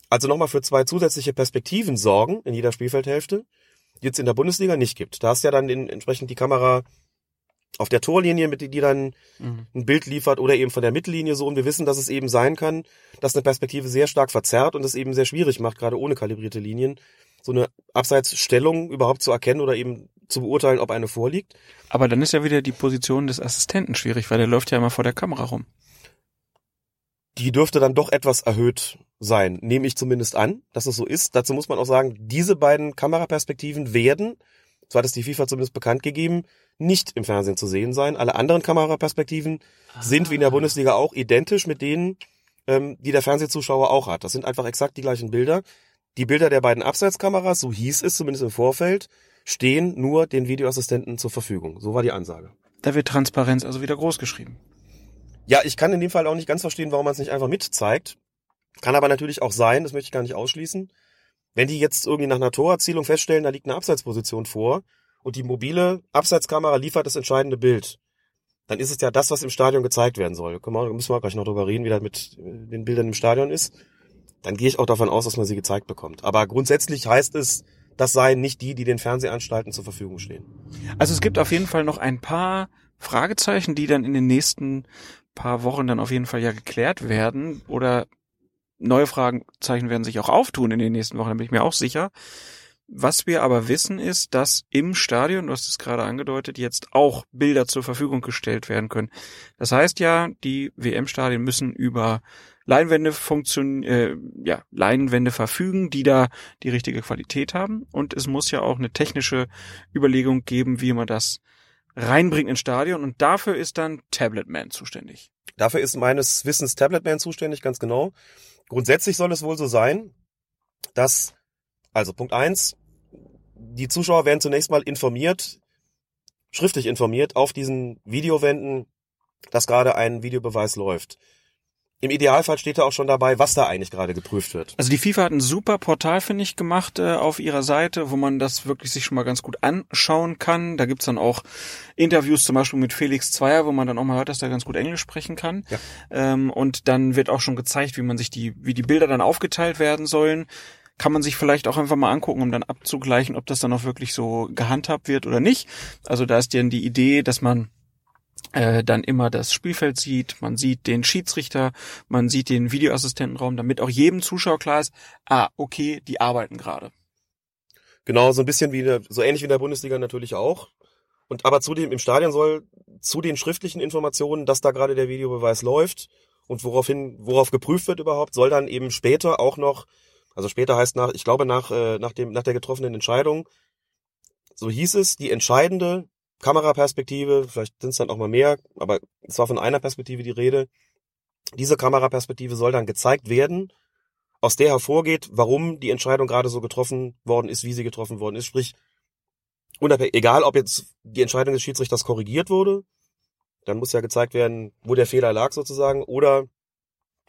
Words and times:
Also 0.09 0.27
nochmal 0.27 0.47
für 0.47 0.61
zwei 0.61 0.83
zusätzliche 0.83 1.33
Perspektiven 1.33 1.97
sorgen 1.97 2.41
in 2.43 2.53
jeder 2.53 2.71
Spielfeldhälfte, 2.71 3.45
die 4.01 4.09
es 4.09 4.19
in 4.19 4.25
der 4.25 4.33
Bundesliga 4.33 4.77
nicht 4.77 4.97
gibt. 4.97 5.23
Da 5.23 5.29
hast 5.29 5.43
ja 5.43 5.51
dann 5.51 5.69
entsprechend 5.69 6.29
die 6.29 6.35
Kamera 6.35 6.83
auf 7.77 7.89
der 7.89 8.01
Torlinie, 8.01 8.47
mit 8.47 8.61
die, 8.61 8.69
die 8.69 8.81
dann 8.81 9.15
mhm. 9.39 9.67
ein 9.73 9.85
Bild 9.85 10.05
liefert 10.05 10.39
oder 10.39 10.55
eben 10.55 10.71
von 10.71 10.81
der 10.81 10.91
Mittellinie 10.91 11.35
so. 11.35 11.47
Und 11.47 11.55
wir 11.55 11.65
wissen, 11.65 11.85
dass 11.85 11.97
es 11.97 12.09
eben 12.09 12.29
sein 12.29 12.55
kann, 12.55 12.83
dass 13.19 13.35
eine 13.35 13.41
Perspektive 13.41 13.87
sehr 13.87 14.07
stark 14.07 14.31
verzerrt 14.31 14.75
und 14.75 14.85
es 14.85 14.95
eben 14.95 15.13
sehr 15.13 15.25
schwierig 15.25 15.59
macht, 15.59 15.77
gerade 15.77 15.99
ohne 15.99 16.15
kalibrierte 16.15 16.59
Linien, 16.59 16.99
so 17.41 17.51
eine 17.51 17.67
Abseitsstellung 17.93 18.89
überhaupt 18.91 19.21
zu 19.21 19.31
erkennen 19.31 19.61
oder 19.61 19.75
eben 19.75 20.09
zu 20.29 20.41
beurteilen, 20.41 20.79
ob 20.79 20.91
eine 20.91 21.07
vorliegt. 21.07 21.53
Aber 21.89 22.07
dann 22.07 22.21
ist 22.21 22.31
ja 22.31 22.43
wieder 22.43 22.61
die 22.61 22.71
Position 22.71 23.27
des 23.27 23.39
Assistenten 23.39 23.95
schwierig, 23.95 24.29
weil 24.31 24.37
der 24.37 24.47
läuft 24.47 24.71
ja 24.71 24.77
immer 24.77 24.89
vor 24.89 25.03
der 25.03 25.13
Kamera 25.13 25.43
rum. 25.43 25.65
Die 27.37 27.51
dürfte 27.51 27.79
dann 27.79 27.95
doch 27.95 28.11
etwas 28.11 28.41
erhöht 28.41 28.99
sein, 29.19 29.57
nehme 29.61 29.87
ich 29.87 29.95
zumindest 29.95 30.35
an, 30.35 30.61
dass 30.71 30.85
es 30.85 30.95
so 30.95 31.05
ist. 31.05 31.35
Dazu 31.35 31.53
muss 31.53 31.67
man 31.67 31.79
auch 31.79 31.85
sagen, 31.85 32.15
diese 32.19 32.55
beiden 32.55 32.95
Kameraperspektiven 32.95 33.93
werden, 33.93 34.37
so 34.87 34.99
hat 34.99 35.05
es 35.05 35.13
die 35.13 35.23
FIFA 35.23 35.47
zumindest 35.47 35.73
bekannt 35.73 36.03
gegeben, 36.03 36.43
nicht 36.77 37.11
im 37.15 37.23
Fernsehen 37.23 37.57
zu 37.57 37.67
sehen 37.67 37.93
sein. 37.93 38.17
Alle 38.17 38.35
anderen 38.35 38.61
Kameraperspektiven 38.61 39.59
ah. 39.93 40.01
sind 40.01 40.29
wie 40.29 40.35
in 40.35 40.41
der 40.41 40.51
Bundesliga 40.51 40.93
auch 40.93 41.13
identisch 41.13 41.67
mit 41.67 41.81
denen, 41.81 42.17
ähm, 42.67 42.97
die 42.99 43.11
der 43.11 43.21
Fernsehzuschauer 43.21 43.89
auch 43.89 44.07
hat. 44.07 44.23
Das 44.23 44.31
sind 44.31 44.45
einfach 44.45 44.65
exakt 44.65 44.97
die 44.97 45.01
gleichen 45.01 45.31
Bilder. 45.31 45.61
Die 46.17 46.25
Bilder 46.25 46.49
der 46.49 46.61
beiden 46.61 46.83
Abseitskameras, 46.83 47.59
so 47.59 47.71
hieß 47.71 48.03
es 48.03 48.15
zumindest 48.15 48.43
im 48.43 48.51
Vorfeld, 48.51 49.07
stehen 49.45 49.99
nur 49.99 50.27
den 50.27 50.47
Videoassistenten 50.47 51.17
zur 51.17 51.31
Verfügung. 51.31 51.79
So 51.79 51.93
war 51.93 52.03
die 52.03 52.11
Ansage. 52.11 52.51
Da 52.81 52.93
wird 52.93 53.07
Transparenz 53.07 53.65
also 53.65 53.81
wieder 53.81 53.95
groß 53.95 54.19
geschrieben. 54.19 54.57
Ja, 55.45 55.61
ich 55.63 55.75
kann 55.75 55.91
in 55.91 55.99
dem 55.99 56.09
Fall 56.09 56.27
auch 56.27 56.35
nicht 56.35 56.47
ganz 56.47 56.61
verstehen, 56.61 56.91
warum 56.91 57.05
man 57.05 57.13
es 57.13 57.19
nicht 57.19 57.31
einfach 57.31 57.47
mitzeigt. 57.47 58.17
Kann 58.81 58.95
aber 58.95 59.07
natürlich 59.07 59.41
auch 59.41 59.51
sein, 59.51 59.83
das 59.83 59.93
möchte 59.93 60.07
ich 60.07 60.11
gar 60.11 60.21
nicht 60.21 60.35
ausschließen. 60.35 60.91
Wenn 61.55 61.67
die 61.67 61.79
jetzt 61.79 62.07
irgendwie 62.07 62.27
nach 62.27 62.37
einer 62.37 62.51
Torerzielung 62.51 63.05
feststellen, 63.05 63.43
da 63.43 63.49
liegt 63.49 63.65
eine 63.65 63.75
Abseitsposition 63.75 64.45
vor 64.45 64.83
und 65.23 65.35
die 65.35 65.43
mobile 65.43 66.03
Abseitskamera 66.11 66.75
liefert 66.75 67.05
das 67.05 67.15
entscheidende 67.15 67.57
Bild, 67.57 67.99
dann 68.67 68.79
ist 68.79 68.91
es 68.91 69.01
ja 69.01 69.11
das, 69.11 69.31
was 69.31 69.43
im 69.43 69.49
Stadion 69.49 69.83
gezeigt 69.83 70.17
werden 70.17 70.35
soll. 70.35 70.59
Können 70.59 70.75
wir, 70.75 70.93
müssen 70.93 71.13
wir 71.13 71.21
gleich 71.21 71.35
noch 71.35 71.43
drüber 71.43 71.67
reden, 71.67 71.83
wie 71.83 71.89
das 71.89 72.01
mit 72.01 72.37
äh, 72.37 72.67
den 72.69 72.85
Bildern 72.85 73.07
im 73.07 73.13
Stadion 73.13 73.51
ist. 73.51 73.73
Dann 74.41 74.57
gehe 74.57 74.67
ich 74.67 74.79
auch 74.79 74.85
davon 74.85 75.09
aus, 75.09 75.25
dass 75.25 75.37
man 75.37 75.45
sie 75.45 75.55
gezeigt 75.55 75.87
bekommt. 75.87 76.23
Aber 76.23 76.47
grundsätzlich 76.47 77.07
heißt 77.07 77.35
es, 77.35 77.63
das 77.97 78.13
seien 78.13 78.41
nicht 78.41 78.61
die, 78.61 78.75
die 78.75 78.83
den 78.83 78.99
Fernsehanstalten 78.99 79.71
zur 79.71 79.83
Verfügung 79.83 80.19
stehen. 80.19 80.45
Also 80.97 81.13
es 81.13 81.21
gibt 81.21 81.37
auf 81.37 81.51
jeden 81.51 81.67
Fall 81.67 81.83
noch 81.83 81.97
ein 81.97 82.19
paar 82.19 82.69
Fragezeichen, 82.97 83.75
die 83.75 83.87
dann 83.87 84.03
in 84.03 84.13
den 84.13 84.27
nächsten 84.27 84.85
paar 85.35 85.63
Wochen 85.63 85.87
dann 85.87 85.99
auf 85.99 86.11
jeden 86.11 86.25
Fall 86.25 86.41
ja 86.41 86.51
geklärt 86.51 87.07
werden 87.07 87.61
oder 87.67 88.07
neue 88.79 89.07
Fragezeichen 89.07 89.89
werden 89.89 90.03
sich 90.03 90.19
auch 90.19 90.29
auftun 90.29 90.71
in 90.71 90.79
den 90.79 90.91
nächsten 90.91 91.17
Wochen, 91.17 91.29
da 91.29 91.33
bin 91.35 91.45
ich 91.45 91.51
mir 91.51 91.63
auch 91.63 91.73
sicher. 91.73 92.11
Was 92.95 93.25
wir 93.25 93.41
aber 93.41 93.67
wissen 93.69 93.97
ist, 93.97 94.35
dass 94.35 94.65
im 94.69 94.93
Stadion, 94.93 95.47
du 95.47 95.53
hast 95.53 95.67
es 95.67 95.79
gerade 95.79 96.03
angedeutet, 96.03 96.59
jetzt 96.59 96.89
auch 96.91 97.25
Bilder 97.31 97.65
zur 97.65 97.81
Verfügung 97.81 98.21
gestellt 98.21 98.69
werden 98.69 98.87
können. 98.87 99.09
Das 99.57 99.71
heißt 99.71 99.99
ja, 99.99 100.29
die 100.43 100.71
WM-Stadien 100.75 101.41
müssen 101.41 101.73
über 101.73 102.21
Leinwände 102.65 103.11
funktionieren, 103.11 103.83
äh, 103.83 104.15
ja, 104.47 104.61
Leinwände 104.69 105.31
verfügen, 105.31 105.89
die 105.89 106.03
da 106.03 106.27
die 106.61 106.69
richtige 106.69 107.01
Qualität 107.01 107.55
haben. 107.55 107.87
Und 107.91 108.13
es 108.13 108.27
muss 108.27 108.51
ja 108.51 108.61
auch 108.61 108.77
eine 108.77 108.91
technische 108.91 109.47
Überlegung 109.95 110.45
geben, 110.45 110.79
wie 110.79 110.93
man 110.93 111.07
das 111.07 111.39
reinbringt 111.95 112.49
ins 112.49 112.59
Stadion. 112.59 113.03
Und 113.03 113.21
dafür 113.23 113.55
ist 113.55 113.79
dann 113.79 114.03
Tabletman 114.11 114.69
zuständig. 114.69 115.31
Dafür 115.57 115.79
ist 115.79 115.95
meines 115.97 116.45
Wissens 116.45 116.75
Tabletman 116.75 117.17
zuständig, 117.17 117.61
ganz 117.61 117.79
genau. 117.79 118.13
Grundsätzlich 118.69 119.17
soll 119.17 119.31
es 119.31 119.41
wohl 119.41 119.57
so 119.57 119.65
sein, 119.65 120.13
dass 120.93 121.33
Also 121.91 122.13
Punkt 122.13 122.33
eins: 122.33 122.75
die 123.71 123.87
Zuschauer 123.87 124.25
werden 124.25 124.41
zunächst 124.41 124.69
mal 124.69 124.81
informiert, 124.83 125.59
schriftlich 126.51 126.85
informiert 126.85 127.35
auf 127.35 127.53
diesen 127.53 127.99
Videowänden, 128.05 128.85
dass 129.51 129.67
gerade 129.67 129.95
ein 129.95 130.23
Videobeweis 130.23 130.75
läuft. 130.75 131.17
Im 132.03 132.11
Idealfall 132.11 132.57
steht 132.57 132.79
da 132.79 132.83
auch 132.83 132.91
schon 132.91 133.07
dabei, 133.07 133.39
was 133.39 133.53
da 133.53 133.65
eigentlich 133.65 133.89
gerade 133.89 134.13
geprüft 134.13 134.53
wird. 134.53 134.73
Also 134.77 134.89
die 134.89 134.97
FIFA 134.97 135.23
hat 135.23 135.31
ein 135.31 135.39
super 135.39 135.77
Portal, 135.77 136.19
finde 136.19 136.43
ich, 136.43 136.57
gemacht 136.57 136.99
äh, 136.99 137.13
auf 137.13 137.39
ihrer 137.39 137.63
Seite, 137.63 138.11
wo 138.11 138.17
man 138.17 138.39
das 138.39 138.65
wirklich 138.65 138.91
sich 138.91 139.05
schon 139.05 139.15
mal 139.15 139.23
ganz 139.23 139.41
gut 139.41 139.55
anschauen 139.61 140.37
kann. 140.37 140.75
Da 140.75 140.85
gibt's 140.85 141.05
dann 141.05 141.17
auch 141.17 141.43
Interviews 141.95 142.43
zum 142.43 142.55
Beispiel 142.55 142.77
mit 142.77 142.91
Felix 142.91 143.31
Zweier, 143.31 143.65
wo 143.65 143.71
man 143.71 143.87
dann 143.87 143.97
auch 143.97 144.03
mal 144.03 144.17
hört, 144.17 144.27
dass 144.27 144.41
er 144.41 144.49
ganz 144.49 144.65
gut 144.65 144.75
Englisch 144.75 144.99
sprechen 144.99 145.37
kann. 145.37 145.63
Ja. 145.69 145.79
Ähm, 146.11 146.51
und 146.51 146.89
dann 146.89 147.15
wird 147.15 147.29
auch 147.29 147.39
schon 147.39 147.55
gezeigt, 147.55 147.95
wie 147.95 148.01
man 148.01 148.17
sich 148.17 148.29
die, 148.29 148.53
wie 148.57 148.73
die 148.73 148.81
Bilder 148.81 149.07
dann 149.07 149.21
aufgeteilt 149.21 149.79
werden 149.79 150.05
sollen. 150.05 150.47
Kann 150.97 151.11
man 151.11 151.23
sich 151.23 151.35
vielleicht 151.35 151.67
auch 151.67 151.77
einfach 151.77 151.95
mal 151.95 152.11
angucken, 152.11 152.41
um 152.41 152.51
dann 152.51 152.63
abzugleichen, 152.63 153.35
ob 153.35 153.45
das 153.45 153.59
dann 153.59 153.73
auch 153.73 153.83
wirklich 153.83 154.13
so 154.13 154.49
gehandhabt 154.53 155.07
wird 155.07 155.25
oder 155.25 155.39
nicht. 155.39 155.67
Also 156.05 156.25
da 156.25 156.37
ist 156.37 156.53
dann 156.53 156.69
die 156.69 156.85
Idee, 156.85 157.23
dass 157.23 157.41
man 157.41 157.69
äh, 158.51 158.83
dann 158.83 159.03
immer 159.03 159.29
das 159.29 159.51
Spielfeld 159.51 159.99
sieht, 159.99 160.41
man 160.41 160.57
sieht 160.57 160.85
den 160.85 161.03
Schiedsrichter, 161.03 161.71
man 162.07 162.29
sieht 162.29 162.49
den 162.49 162.71
Videoassistentenraum, 162.71 163.57
damit 163.57 163.81
auch 163.81 163.89
jedem 163.89 164.21
Zuschauer 164.21 164.59
klar 164.59 164.81
ist, 164.81 164.93
ah, 165.25 165.49
okay, 165.57 166.01
die 166.07 166.21
arbeiten 166.21 166.57
gerade. 166.57 166.91
Genau, 168.05 168.31
so 168.31 168.41
ein 168.41 168.45
bisschen 168.45 168.71
wie 168.71 168.81
eine, 168.81 169.01
so 169.09 169.21
ähnlich 169.21 169.41
wie 169.41 169.45
in 169.45 169.49
der 169.49 169.59
Bundesliga 169.59 169.97
natürlich 169.97 170.35
auch. 170.35 170.69
Und 171.27 171.45
aber 171.45 171.61
zudem 171.61 171.91
im 171.91 171.99
Stadion 171.99 172.31
soll 172.31 172.67
zu 172.99 173.21
den 173.21 173.37
schriftlichen 173.37 173.81
Informationen, 173.81 174.45
dass 174.45 174.61
da 174.61 174.71
gerade 174.71 174.93
der 174.93 175.07
Videobeweis 175.07 175.61
läuft 175.61 176.09
und 176.47 176.63
woraufhin, 176.63 177.15
worauf 177.19 177.49
geprüft 177.49 177.87
wird 177.87 177.99
überhaupt, 177.99 178.33
soll 178.33 178.49
dann 178.49 178.67
eben 178.67 178.91
später 178.91 179.39
auch 179.39 179.57
noch, 179.57 179.87
also 180.35 180.49
später 180.49 180.75
heißt 180.75 180.95
nach, 180.95 181.11
ich 181.13 181.23
glaube 181.23 181.45
nach, 181.45 181.71
äh, 181.71 181.99
nach 181.99 182.13
dem, 182.13 182.31
nach 182.31 182.43
der 182.43 182.53
getroffenen 182.53 182.93
Entscheidung, 182.93 183.47
so 184.55 184.69
hieß 184.69 184.95
es, 184.95 185.15
die 185.15 185.31
entscheidende 185.31 186.07
Kameraperspektive, 186.39 187.47
vielleicht 187.47 187.79
sind 187.81 187.91
es 187.91 187.97
dann 187.97 188.09
auch 188.09 188.17
mal 188.17 188.27
mehr, 188.27 188.57
aber 188.75 188.99
es 189.21 189.39
war 189.39 189.47
von 189.47 189.57
einer 189.57 189.79
Perspektive 189.79 190.23
die 190.23 190.31
Rede. 190.31 190.67
Diese 191.55 191.77
Kameraperspektive 191.77 192.55
soll 192.55 192.71
dann 192.71 192.85
gezeigt 192.85 193.29
werden, 193.29 193.71
aus 194.41 194.57
der 194.57 194.69
hervorgeht, 194.69 195.29
warum 195.31 195.79
die 195.79 195.89
Entscheidung 195.89 196.27
gerade 196.27 196.49
so 196.49 196.59
getroffen 196.59 197.17
worden 197.23 197.47
ist, 197.47 197.63
wie 197.63 197.73
sie 197.73 197.83
getroffen 197.83 198.19
worden 198.19 198.35
ist. 198.35 198.45
Sprich, 198.45 198.73
unabhängig, 199.79 200.13
egal 200.15 200.43
ob 200.43 200.55
jetzt 200.55 200.93
die 201.03 201.21
Entscheidung 201.21 201.53
des 201.53 201.63
Schiedsrichters 201.63 202.03
korrigiert 202.03 202.49
wurde, 202.49 202.83
dann 203.63 203.77
muss 203.77 203.93
ja 203.93 204.01
gezeigt 204.01 204.33
werden, 204.33 204.73
wo 204.83 204.95
der 204.95 205.07
Fehler 205.07 205.31
lag 205.31 205.53
sozusagen, 205.53 206.03
oder 206.03 206.45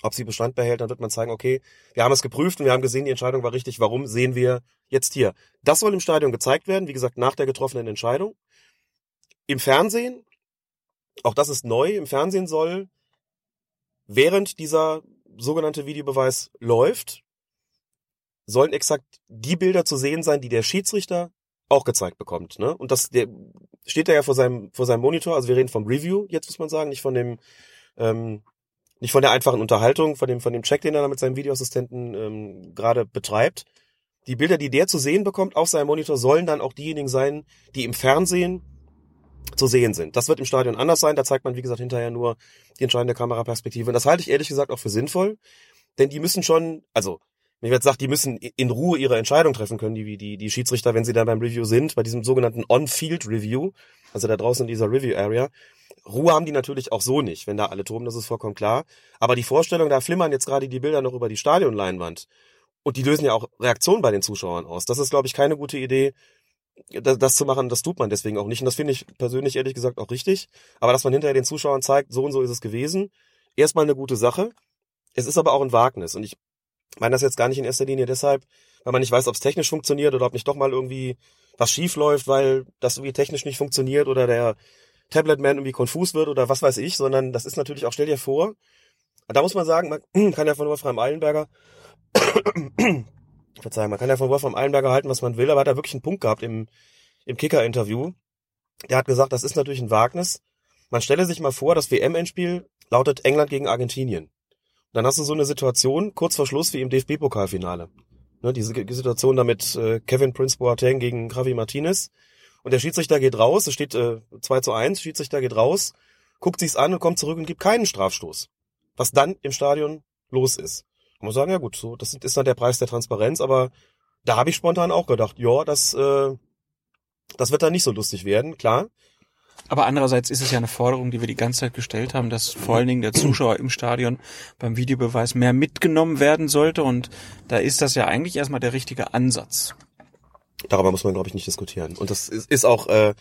ob 0.04 0.12
sie 0.12 0.24
Bestand 0.24 0.54
behält, 0.54 0.82
dann 0.82 0.90
wird 0.90 1.00
man 1.00 1.08
zeigen, 1.08 1.30
okay, 1.30 1.62
wir 1.94 2.04
haben 2.04 2.12
es 2.12 2.20
geprüft 2.20 2.60
und 2.60 2.66
wir 2.66 2.72
haben 2.72 2.82
gesehen, 2.82 3.06
die 3.06 3.10
Entscheidung 3.10 3.42
war 3.42 3.54
richtig, 3.54 3.80
warum 3.80 4.06
sehen 4.06 4.34
wir 4.34 4.60
jetzt 4.88 5.14
hier? 5.14 5.32
Das 5.62 5.80
soll 5.80 5.94
im 5.94 6.00
Stadion 6.00 6.30
gezeigt 6.30 6.68
werden, 6.68 6.86
wie 6.86 6.92
gesagt, 6.92 7.16
nach 7.16 7.34
der 7.34 7.46
getroffenen 7.46 7.86
Entscheidung. 7.86 8.36
Im 9.46 9.58
Fernsehen, 9.58 10.24
auch 11.22 11.32
das 11.32 11.48
ist 11.48 11.64
neu, 11.64 11.96
im 11.96 12.06
Fernsehen 12.06 12.46
soll 12.46 12.88
während 14.06 14.58
dieser 14.58 15.02
sogenannte 15.38 15.86
Videobeweis 15.86 16.50
läuft, 16.60 17.22
sollen 18.44 18.74
exakt 18.74 19.20
die 19.28 19.56
Bilder 19.56 19.86
zu 19.86 19.96
sehen 19.96 20.22
sein, 20.22 20.42
die 20.42 20.50
der 20.50 20.62
Schiedsrichter 20.62 21.30
auch 21.70 21.84
gezeigt 21.84 22.18
bekommt. 22.18 22.58
Ne? 22.58 22.76
Und 22.76 22.90
das 22.90 23.08
der 23.08 23.26
steht 23.86 24.08
da 24.08 24.12
ja 24.12 24.22
vor 24.22 24.34
seinem 24.34 24.70
vor 24.74 24.84
seinem 24.84 25.00
Monitor. 25.00 25.34
Also 25.34 25.48
wir 25.48 25.56
reden 25.56 25.70
vom 25.70 25.86
Review 25.86 26.26
jetzt 26.28 26.48
muss 26.48 26.58
man 26.58 26.68
sagen, 26.68 26.90
nicht 26.90 27.00
von 27.00 27.14
dem 27.14 27.38
ähm, 27.96 28.42
nicht 29.04 29.12
von 29.12 29.20
der 29.20 29.32
einfachen 29.32 29.60
Unterhaltung, 29.60 30.16
von 30.16 30.28
dem 30.28 30.40
von 30.40 30.54
dem 30.54 30.62
Check, 30.62 30.80
den 30.80 30.94
er 30.94 31.06
mit 31.08 31.18
seinem 31.18 31.36
Videoassistenten 31.36 32.14
ähm, 32.14 32.74
gerade 32.74 33.04
betreibt. 33.04 33.66
Die 34.26 34.34
Bilder, 34.34 34.56
die 34.56 34.70
der 34.70 34.86
zu 34.86 34.96
sehen 34.96 35.24
bekommt 35.24 35.56
auf 35.56 35.68
seinem 35.68 35.88
Monitor, 35.88 36.16
sollen 36.16 36.46
dann 36.46 36.62
auch 36.62 36.72
diejenigen 36.72 37.08
sein, 37.08 37.44
die 37.74 37.84
im 37.84 37.92
Fernsehen 37.92 38.62
zu 39.56 39.66
sehen 39.66 39.92
sind. 39.92 40.16
Das 40.16 40.28
wird 40.28 40.38
im 40.38 40.46
Stadion 40.46 40.74
anders 40.74 41.00
sein. 41.00 41.16
Da 41.16 41.24
zeigt 41.24 41.44
man, 41.44 41.54
wie 41.54 41.60
gesagt, 41.60 41.80
hinterher 41.80 42.10
nur 42.10 42.38
die 42.78 42.84
entscheidende 42.84 43.12
Kameraperspektive. 43.12 43.90
Und 43.90 43.92
das 43.92 44.06
halte 44.06 44.22
ich 44.22 44.30
ehrlich 44.30 44.48
gesagt 44.48 44.70
auch 44.70 44.78
für 44.78 44.88
sinnvoll, 44.88 45.36
denn 45.98 46.08
die 46.08 46.18
müssen 46.18 46.42
schon, 46.42 46.82
also 46.94 47.20
wenn 47.60 47.68
ich 47.68 47.74
jetzt 47.74 47.84
sage, 47.84 47.98
die 47.98 48.08
müssen 48.08 48.38
in 48.38 48.70
Ruhe 48.70 48.98
ihre 48.98 49.18
Entscheidung 49.18 49.52
treffen 49.52 49.76
können, 49.76 49.94
die, 49.94 50.16
die, 50.16 50.38
die 50.38 50.50
Schiedsrichter, 50.50 50.94
wenn 50.94 51.04
sie 51.04 51.12
dann 51.12 51.26
beim 51.26 51.40
Review 51.40 51.64
sind, 51.64 51.94
bei 51.94 52.02
diesem 52.02 52.24
sogenannten 52.24 52.64
On-Field-Review, 52.70 53.72
also 54.14 54.28
da 54.28 54.38
draußen 54.38 54.64
in 54.64 54.68
dieser 54.68 54.90
Review-Area. 54.90 55.50
Ruhe 56.06 56.32
haben 56.32 56.46
die 56.46 56.52
natürlich 56.52 56.92
auch 56.92 57.00
so 57.00 57.22
nicht, 57.22 57.46
wenn 57.46 57.56
da 57.56 57.66
alle 57.66 57.84
toben, 57.84 58.04
das 58.04 58.14
ist 58.14 58.26
vollkommen 58.26 58.54
klar. 58.54 58.84
Aber 59.20 59.36
die 59.36 59.42
Vorstellung, 59.42 59.88
da 59.88 60.00
flimmern 60.00 60.32
jetzt 60.32 60.46
gerade 60.46 60.68
die 60.68 60.80
Bilder 60.80 61.02
noch 61.02 61.14
über 61.14 61.28
die 61.28 61.36
Stadionleinwand 61.36 62.26
und 62.82 62.96
die 62.96 63.02
lösen 63.02 63.24
ja 63.24 63.32
auch 63.32 63.48
Reaktionen 63.58 64.02
bei 64.02 64.10
den 64.10 64.22
Zuschauern 64.22 64.66
aus. 64.66 64.84
Das 64.84 64.98
ist, 64.98 65.10
glaube 65.10 65.26
ich, 65.26 65.32
keine 65.32 65.56
gute 65.56 65.78
Idee, 65.78 66.12
das, 66.90 67.18
das 67.18 67.36
zu 67.36 67.44
machen, 67.44 67.68
das 67.68 67.82
tut 67.82 67.98
man 67.98 68.10
deswegen 68.10 68.38
auch 68.38 68.46
nicht. 68.46 68.60
Und 68.60 68.66
das 68.66 68.74
finde 68.74 68.92
ich 68.92 69.06
persönlich 69.18 69.56
ehrlich 69.56 69.74
gesagt 69.74 69.98
auch 69.98 70.10
richtig. 70.10 70.48
Aber 70.80 70.92
dass 70.92 71.04
man 71.04 71.12
hinterher 71.12 71.34
den 71.34 71.44
Zuschauern 71.44 71.82
zeigt, 71.82 72.12
so 72.12 72.24
und 72.24 72.32
so 72.32 72.42
ist 72.42 72.50
es 72.50 72.60
gewesen, 72.60 73.10
erstmal 73.56 73.84
eine 73.84 73.94
gute 73.94 74.16
Sache. 74.16 74.50
Es 75.14 75.26
ist 75.26 75.38
aber 75.38 75.52
auch 75.52 75.62
ein 75.62 75.72
Wagnis. 75.72 76.14
Und 76.14 76.24
ich 76.24 76.36
meine 76.98 77.12
das 77.12 77.22
jetzt 77.22 77.36
gar 77.36 77.48
nicht 77.48 77.58
in 77.58 77.64
erster 77.64 77.84
Linie 77.84 78.06
deshalb, 78.06 78.44
weil 78.84 78.92
man 78.92 79.00
nicht 79.00 79.12
weiß, 79.12 79.28
ob 79.28 79.34
es 79.34 79.40
technisch 79.40 79.70
funktioniert 79.70 80.14
oder 80.14 80.26
ob 80.26 80.32
nicht 80.32 80.46
doch 80.46 80.56
mal 80.56 80.70
irgendwie 80.70 81.16
was 81.56 81.70
schief 81.70 81.96
läuft, 81.96 82.26
weil 82.26 82.66
das 82.80 82.96
irgendwie 82.96 83.12
technisch 83.12 83.44
nicht 83.44 83.58
funktioniert 83.58 84.08
oder 84.08 84.26
der 84.26 84.56
Tablet-Man 85.10 85.58
irgendwie 85.58 85.72
konfus 85.72 86.14
wird 86.14 86.28
oder 86.28 86.48
was 86.48 86.62
weiß 86.62 86.78
ich, 86.78 86.96
sondern 86.96 87.32
das 87.32 87.44
ist 87.44 87.56
natürlich 87.56 87.86
auch, 87.86 87.92
stell 87.92 88.06
dir 88.06 88.18
vor, 88.18 88.54
da 89.28 89.42
muss 89.42 89.54
man 89.54 89.66
sagen, 89.66 89.88
man 89.88 90.32
kann 90.32 90.46
ja 90.46 90.54
von 90.54 90.68
Wolfram 90.68 90.98
Eilenberger 90.98 91.48
Verzeihung, 93.60 93.90
man 93.90 93.98
kann 93.98 94.08
ja 94.08 94.16
von 94.16 94.28
Wolfram 94.28 94.54
Eilenberger 94.54 94.90
halten, 94.90 95.08
was 95.08 95.22
man 95.22 95.36
will, 95.36 95.50
aber 95.50 95.60
hat 95.60 95.68
er 95.68 95.76
wirklich 95.76 95.94
einen 95.94 96.02
Punkt 96.02 96.20
gehabt 96.20 96.42
im, 96.42 96.68
im 97.24 97.36
Kicker-Interview. 97.36 98.12
Der 98.88 98.98
hat 98.98 99.06
gesagt, 99.06 99.32
das 99.32 99.44
ist 99.44 99.56
natürlich 99.56 99.80
ein 99.80 99.90
Wagnis. 99.90 100.42
Man 100.90 101.00
stelle 101.00 101.26
sich 101.26 101.40
mal 101.40 101.52
vor, 101.52 101.74
das 101.74 101.90
WM-Endspiel 101.90 102.68
lautet 102.90 103.24
England 103.24 103.50
gegen 103.50 103.68
Argentinien. 103.68 104.24
Und 104.24 104.30
dann 104.92 105.06
hast 105.06 105.18
du 105.18 105.24
so 105.24 105.32
eine 105.32 105.44
Situation, 105.44 106.14
kurz 106.14 106.36
vor 106.36 106.46
Schluss, 106.46 106.72
wie 106.72 106.80
im 106.80 106.90
DFB-Pokalfinale. 106.90 107.88
Ne, 108.42 108.52
diese 108.52 108.74
Situation 108.74 109.36
da 109.36 109.44
mit 109.44 109.74
äh, 109.76 110.00
Kevin 110.00 110.32
Prince 110.32 110.58
Boateng 110.58 110.98
gegen 110.98 111.30
Javi 111.30 111.54
Martinez. 111.54 112.10
Und 112.64 112.72
der 112.72 112.80
Schiedsrichter 112.80 113.20
geht 113.20 113.38
raus, 113.38 113.66
es 113.66 113.74
steht 113.74 113.94
äh, 113.94 114.20
2 114.40 114.60
zu 114.60 114.72
1, 114.72 115.00
Schiedsrichter 115.00 115.42
geht 115.42 115.54
raus, 115.54 115.92
guckt 116.40 116.60
sich's 116.60 116.76
an 116.76 116.94
und 116.94 116.98
kommt 116.98 117.18
zurück 117.18 117.36
und 117.36 117.46
gibt 117.46 117.60
keinen 117.60 117.84
Strafstoß. 117.84 118.48
Was 118.96 119.12
dann 119.12 119.36
im 119.42 119.52
Stadion 119.52 120.02
los 120.30 120.56
ist. 120.56 120.86
Man 121.20 121.26
muss 121.26 121.34
sagen, 121.34 121.50
ja 121.50 121.58
gut, 121.58 121.76
so, 121.76 121.94
das 121.94 122.14
ist 122.14 122.36
dann 122.36 122.46
der 122.46 122.54
Preis 122.54 122.78
der 122.78 122.88
Transparenz, 122.88 123.42
aber 123.42 123.70
da 124.24 124.36
habe 124.36 124.48
ich 124.48 124.56
spontan 124.56 124.90
auch 124.90 125.06
gedacht, 125.06 125.38
ja, 125.38 125.64
das, 125.64 125.92
äh, 125.92 126.36
das 127.36 127.50
wird 127.50 127.62
dann 127.62 127.72
nicht 127.72 127.82
so 127.82 127.92
lustig 127.92 128.24
werden, 128.24 128.56
klar. 128.56 128.88
Aber 129.68 129.84
andererseits 129.86 130.30
ist 130.30 130.40
es 130.40 130.50
ja 130.50 130.58
eine 130.58 130.66
Forderung, 130.66 131.10
die 131.10 131.20
wir 131.20 131.26
die 131.26 131.36
ganze 131.36 131.60
Zeit 131.60 131.74
gestellt 131.74 132.14
haben, 132.14 132.30
dass 132.30 132.48
vor 132.50 132.76
allen 132.76 132.88
Dingen 132.88 133.02
der 133.02 133.12
Zuschauer 133.12 133.58
im 133.58 133.70
Stadion 133.70 134.18
beim 134.58 134.76
Videobeweis 134.76 135.34
mehr 135.34 135.52
mitgenommen 135.52 136.18
werden 136.20 136.48
sollte. 136.48 136.82
Und 136.82 137.10
da 137.48 137.58
ist 137.58 137.82
das 137.82 137.94
ja 137.94 138.06
eigentlich 138.06 138.36
erstmal 138.36 138.60
der 138.60 138.72
richtige 138.72 139.14
Ansatz. 139.14 139.74
Darüber 140.68 140.90
muss 140.90 141.04
man, 141.04 141.14
glaube 141.14 141.28
ich, 141.28 141.34
nicht 141.34 141.46
diskutieren. 141.46 141.96
Und 141.96 142.10
das 142.10 142.28
ist, 142.28 142.50
ist 142.50 142.64
auch, 142.64 142.86
äh, 142.86 143.14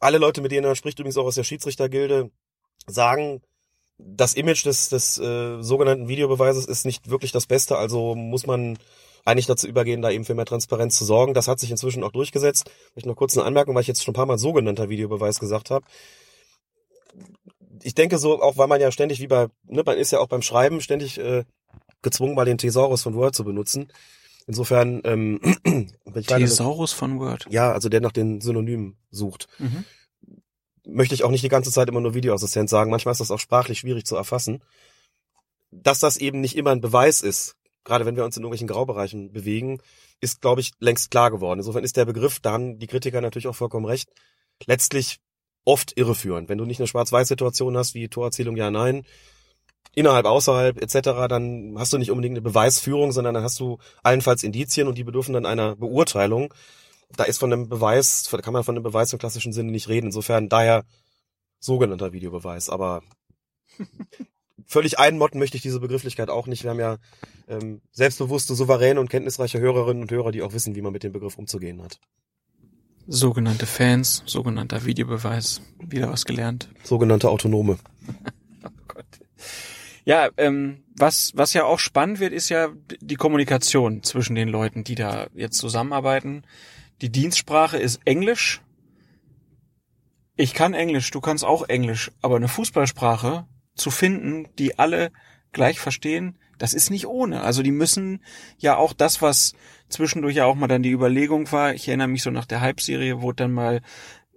alle 0.00 0.18
Leute, 0.18 0.40
mit 0.40 0.50
denen 0.50 0.64
er 0.64 0.74
spricht, 0.74 0.98
übrigens 0.98 1.18
auch 1.18 1.26
aus 1.26 1.34
der 1.34 1.44
Schiedsrichtergilde, 1.44 2.30
sagen, 2.86 3.42
das 3.98 4.34
Image 4.34 4.64
des, 4.64 4.88
des 4.88 5.18
äh, 5.18 5.62
sogenannten 5.62 6.08
Videobeweises 6.08 6.66
ist 6.66 6.86
nicht 6.86 7.10
wirklich 7.10 7.32
das 7.32 7.46
Beste, 7.46 7.76
also 7.76 8.14
muss 8.14 8.46
man 8.46 8.78
eigentlich 9.24 9.46
dazu 9.46 9.66
übergehen, 9.66 10.00
da 10.00 10.10
eben 10.10 10.24
für 10.24 10.34
mehr 10.34 10.46
Transparenz 10.46 10.96
zu 10.96 11.04
sorgen. 11.04 11.34
Das 11.34 11.46
hat 11.46 11.60
sich 11.60 11.70
inzwischen 11.70 12.02
auch 12.02 12.12
durchgesetzt. 12.12 12.70
Ich 12.94 13.04
noch 13.04 13.16
kurz 13.16 13.36
eine 13.36 13.46
Anmerkung, 13.46 13.74
weil 13.74 13.82
ich 13.82 13.88
jetzt 13.88 14.02
schon 14.02 14.12
ein 14.12 14.16
paar 14.16 14.26
Mal 14.26 14.38
sogenannter 14.38 14.88
Videobeweis 14.88 15.38
gesagt 15.38 15.70
habe. 15.70 15.84
Ich 17.82 17.94
denke 17.94 18.16
so, 18.16 18.42
auch 18.42 18.56
weil 18.56 18.66
man 18.66 18.80
ja 18.80 18.90
ständig, 18.90 19.20
wie 19.20 19.26
bei, 19.26 19.48
ne, 19.64 19.82
man 19.84 19.98
ist 19.98 20.10
ja 20.10 20.20
auch 20.20 20.28
beim 20.28 20.42
Schreiben 20.42 20.80
ständig 20.80 21.18
äh, 21.18 21.44
gezwungen, 22.00 22.34
mal 22.34 22.46
den 22.46 22.58
Thesaurus 22.58 23.02
von 23.02 23.14
Word 23.14 23.34
zu 23.34 23.44
benutzen. 23.44 23.92
Insofern, 24.50 25.00
ähm, 25.04 25.40
Thesaurus 26.26 26.92
von 26.92 27.20
Word. 27.20 27.46
Ja, 27.50 27.70
also 27.70 27.88
der 27.88 28.00
nach 28.00 28.10
den 28.10 28.40
Synonymen 28.40 28.96
sucht. 29.10 29.46
Mhm 29.58 29.84
möchte 30.86 31.14
ich 31.14 31.24
auch 31.24 31.30
nicht 31.30 31.44
die 31.44 31.48
ganze 31.48 31.70
Zeit 31.70 31.88
immer 31.88 32.00
nur 32.00 32.14
Videoassistent 32.14 32.68
sagen. 32.68 32.90
Manchmal 32.90 33.12
ist 33.12 33.20
das 33.20 33.30
auch 33.30 33.38
sprachlich 33.38 33.78
schwierig 33.78 34.04
zu 34.06 34.16
erfassen. 34.16 34.62
Dass 35.70 36.00
das 36.00 36.16
eben 36.16 36.40
nicht 36.40 36.56
immer 36.56 36.70
ein 36.70 36.80
Beweis 36.80 37.20
ist, 37.20 37.56
gerade 37.84 38.06
wenn 38.06 38.16
wir 38.16 38.24
uns 38.24 38.36
in 38.36 38.42
irgendwelchen 38.42 38.68
Graubereichen 38.68 39.32
bewegen, 39.32 39.80
ist, 40.20 40.40
glaube 40.40 40.60
ich, 40.60 40.72
längst 40.80 41.10
klar 41.10 41.30
geworden. 41.30 41.60
Insofern 41.60 41.84
ist 41.84 41.96
der 41.96 42.04
Begriff, 42.04 42.40
da 42.40 42.52
haben 42.52 42.78
die 42.78 42.86
Kritiker 42.86 43.20
natürlich 43.20 43.46
auch 43.46 43.54
vollkommen 43.54 43.86
recht, 43.86 44.10
letztlich 44.66 45.20
oft 45.64 45.96
irreführend. 45.96 46.48
Wenn 46.48 46.58
du 46.58 46.64
nicht 46.64 46.80
eine 46.80 46.88
Schwarz-Weiß-Situation 46.88 47.76
hast, 47.76 47.94
wie 47.94 48.08
Torerzielung 48.08 48.56
ja, 48.56 48.70
nein, 48.70 49.04
innerhalb, 49.94 50.26
außerhalb 50.26 50.80
etc., 50.80 51.28
dann 51.28 51.74
hast 51.78 51.92
du 51.92 51.98
nicht 51.98 52.10
unbedingt 52.10 52.34
eine 52.34 52.42
Beweisführung, 52.42 53.12
sondern 53.12 53.34
dann 53.34 53.44
hast 53.44 53.60
du 53.60 53.78
allenfalls 54.02 54.42
Indizien 54.42 54.88
und 54.88 54.96
die 54.98 55.04
bedürfen 55.04 55.34
dann 55.34 55.46
einer 55.46 55.76
Beurteilung 55.76 56.52
da 57.16 57.24
ist 57.24 57.38
von 57.38 57.52
einem 57.52 57.68
Beweis, 57.68 58.28
da 58.30 58.38
kann 58.38 58.52
man 58.52 58.64
von 58.64 58.76
einem 58.76 58.84
Beweis 58.84 59.12
im 59.12 59.18
klassischen 59.18 59.52
Sinne 59.52 59.72
nicht 59.72 59.88
reden. 59.88 60.06
Insofern 60.06 60.48
daher 60.48 60.84
sogenannter 61.58 62.12
Videobeweis. 62.12 62.70
Aber 62.70 63.02
völlig 64.66 64.98
einmotten 64.98 65.38
möchte 65.38 65.56
ich 65.56 65.62
diese 65.62 65.80
Begrifflichkeit 65.80 66.30
auch 66.30 66.46
nicht. 66.46 66.62
Wir 66.62 66.70
haben 66.70 66.80
ja 66.80 66.98
ähm, 67.48 67.80
selbstbewusste, 67.92 68.54
souveräne 68.54 69.00
und 69.00 69.10
kenntnisreiche 69.10 69.60
Hörerinnen 69.60 70.02
und 70.02 70.10
Hörer, 70.10 70.32
die 70.32 70.42
auch 70.42 70.52
wissen, 70.52 70.74
wie 70.74 70.82
man 70.82 70.92
mit 70.92 71.02
dem 71.02 71.12
Begriff 71.12 71.36
umzugehen 71.36 71.82
hat. 71.82 71.98
Sogenannte 73.06 73.66
Fans, 73.66 74.22
sogenannter 74.26 74.84
Videobeweis, 74.84 75.62
wieder 75.80 76.10
was 76.10 76.24
gelernt. 76.24 76.68
Sogenannte 76.84 77.28
Autonome. 77.28 77.78
Ja, 80.04 80.28
ähm, 80.36 80.82
was, 80.96 81.32
was 81.34 81.52
ja 81.52 81.64
auch 81.64 81.78
spannend 81.78 82.20
wird, 82.20 82.32
ist 82.32 82.48
ja 82.48 82.68
die 83.00 83.16
Kommunikation 83.16 84.02
zwischen 84.02 84.34
den 84.34 84.48
Leuten, 84.48 84.84
die 84.84 84.94
da 84.94 85.28
jetzt 85.34 85.58
zusammenarbeiten. 85.58 86.44
Die 87.00 87.10
Dienstsprache 87.10 87.78
ist 87.78 88.00
Englisch. 88.04 88.60
Ich 90.36 90.54
kann 90.54 90.74
Englisch, 90.74 91.10
du 91.10 91.20
kannst 91.20 91.44
auch 91.44 91.68
Englisch, 91.68 92.10
aber 92.22 92.36
eine 92.36 92.48
Fußballsprache 92.48 93.46
zu 93.74 93.90
finden, 93.90 94.48
die 94.58 94.78
alle 94.78 95.12
gleich 95.52 95.80
verstehen, 95.80 96.38
das 96.60 96.74
ist 96.74 96.90
nicht 96.90 97.06
ohne. 97.06 97.42
Also 97.42 97.62
die 97.62 97.72
müssen 97.72 98.22
ja 98.58 98.76
auch 98.76 98.92
das, 98.92 99.22
was 99.22 99.54
zwischendurch 99.88 100.36
ja 100.36 100.44
auch 100.44 100.54
mal 100.54 100.68
dann 100.68 100.82
die 100.82 100.90
Überlegung 100.90 101.50
war, 101.52 101.74
ich 101.74 101.88
erinnere 101.88 102.08
mich 102.08 102.22
so 102.22 102.30
nach 102.30 102.44
der 102.44 102.60
Hype-Serie, 102.60 103.22
wurde 103.22 103.44
dann 103.44 103.52
mal 103.52 103.80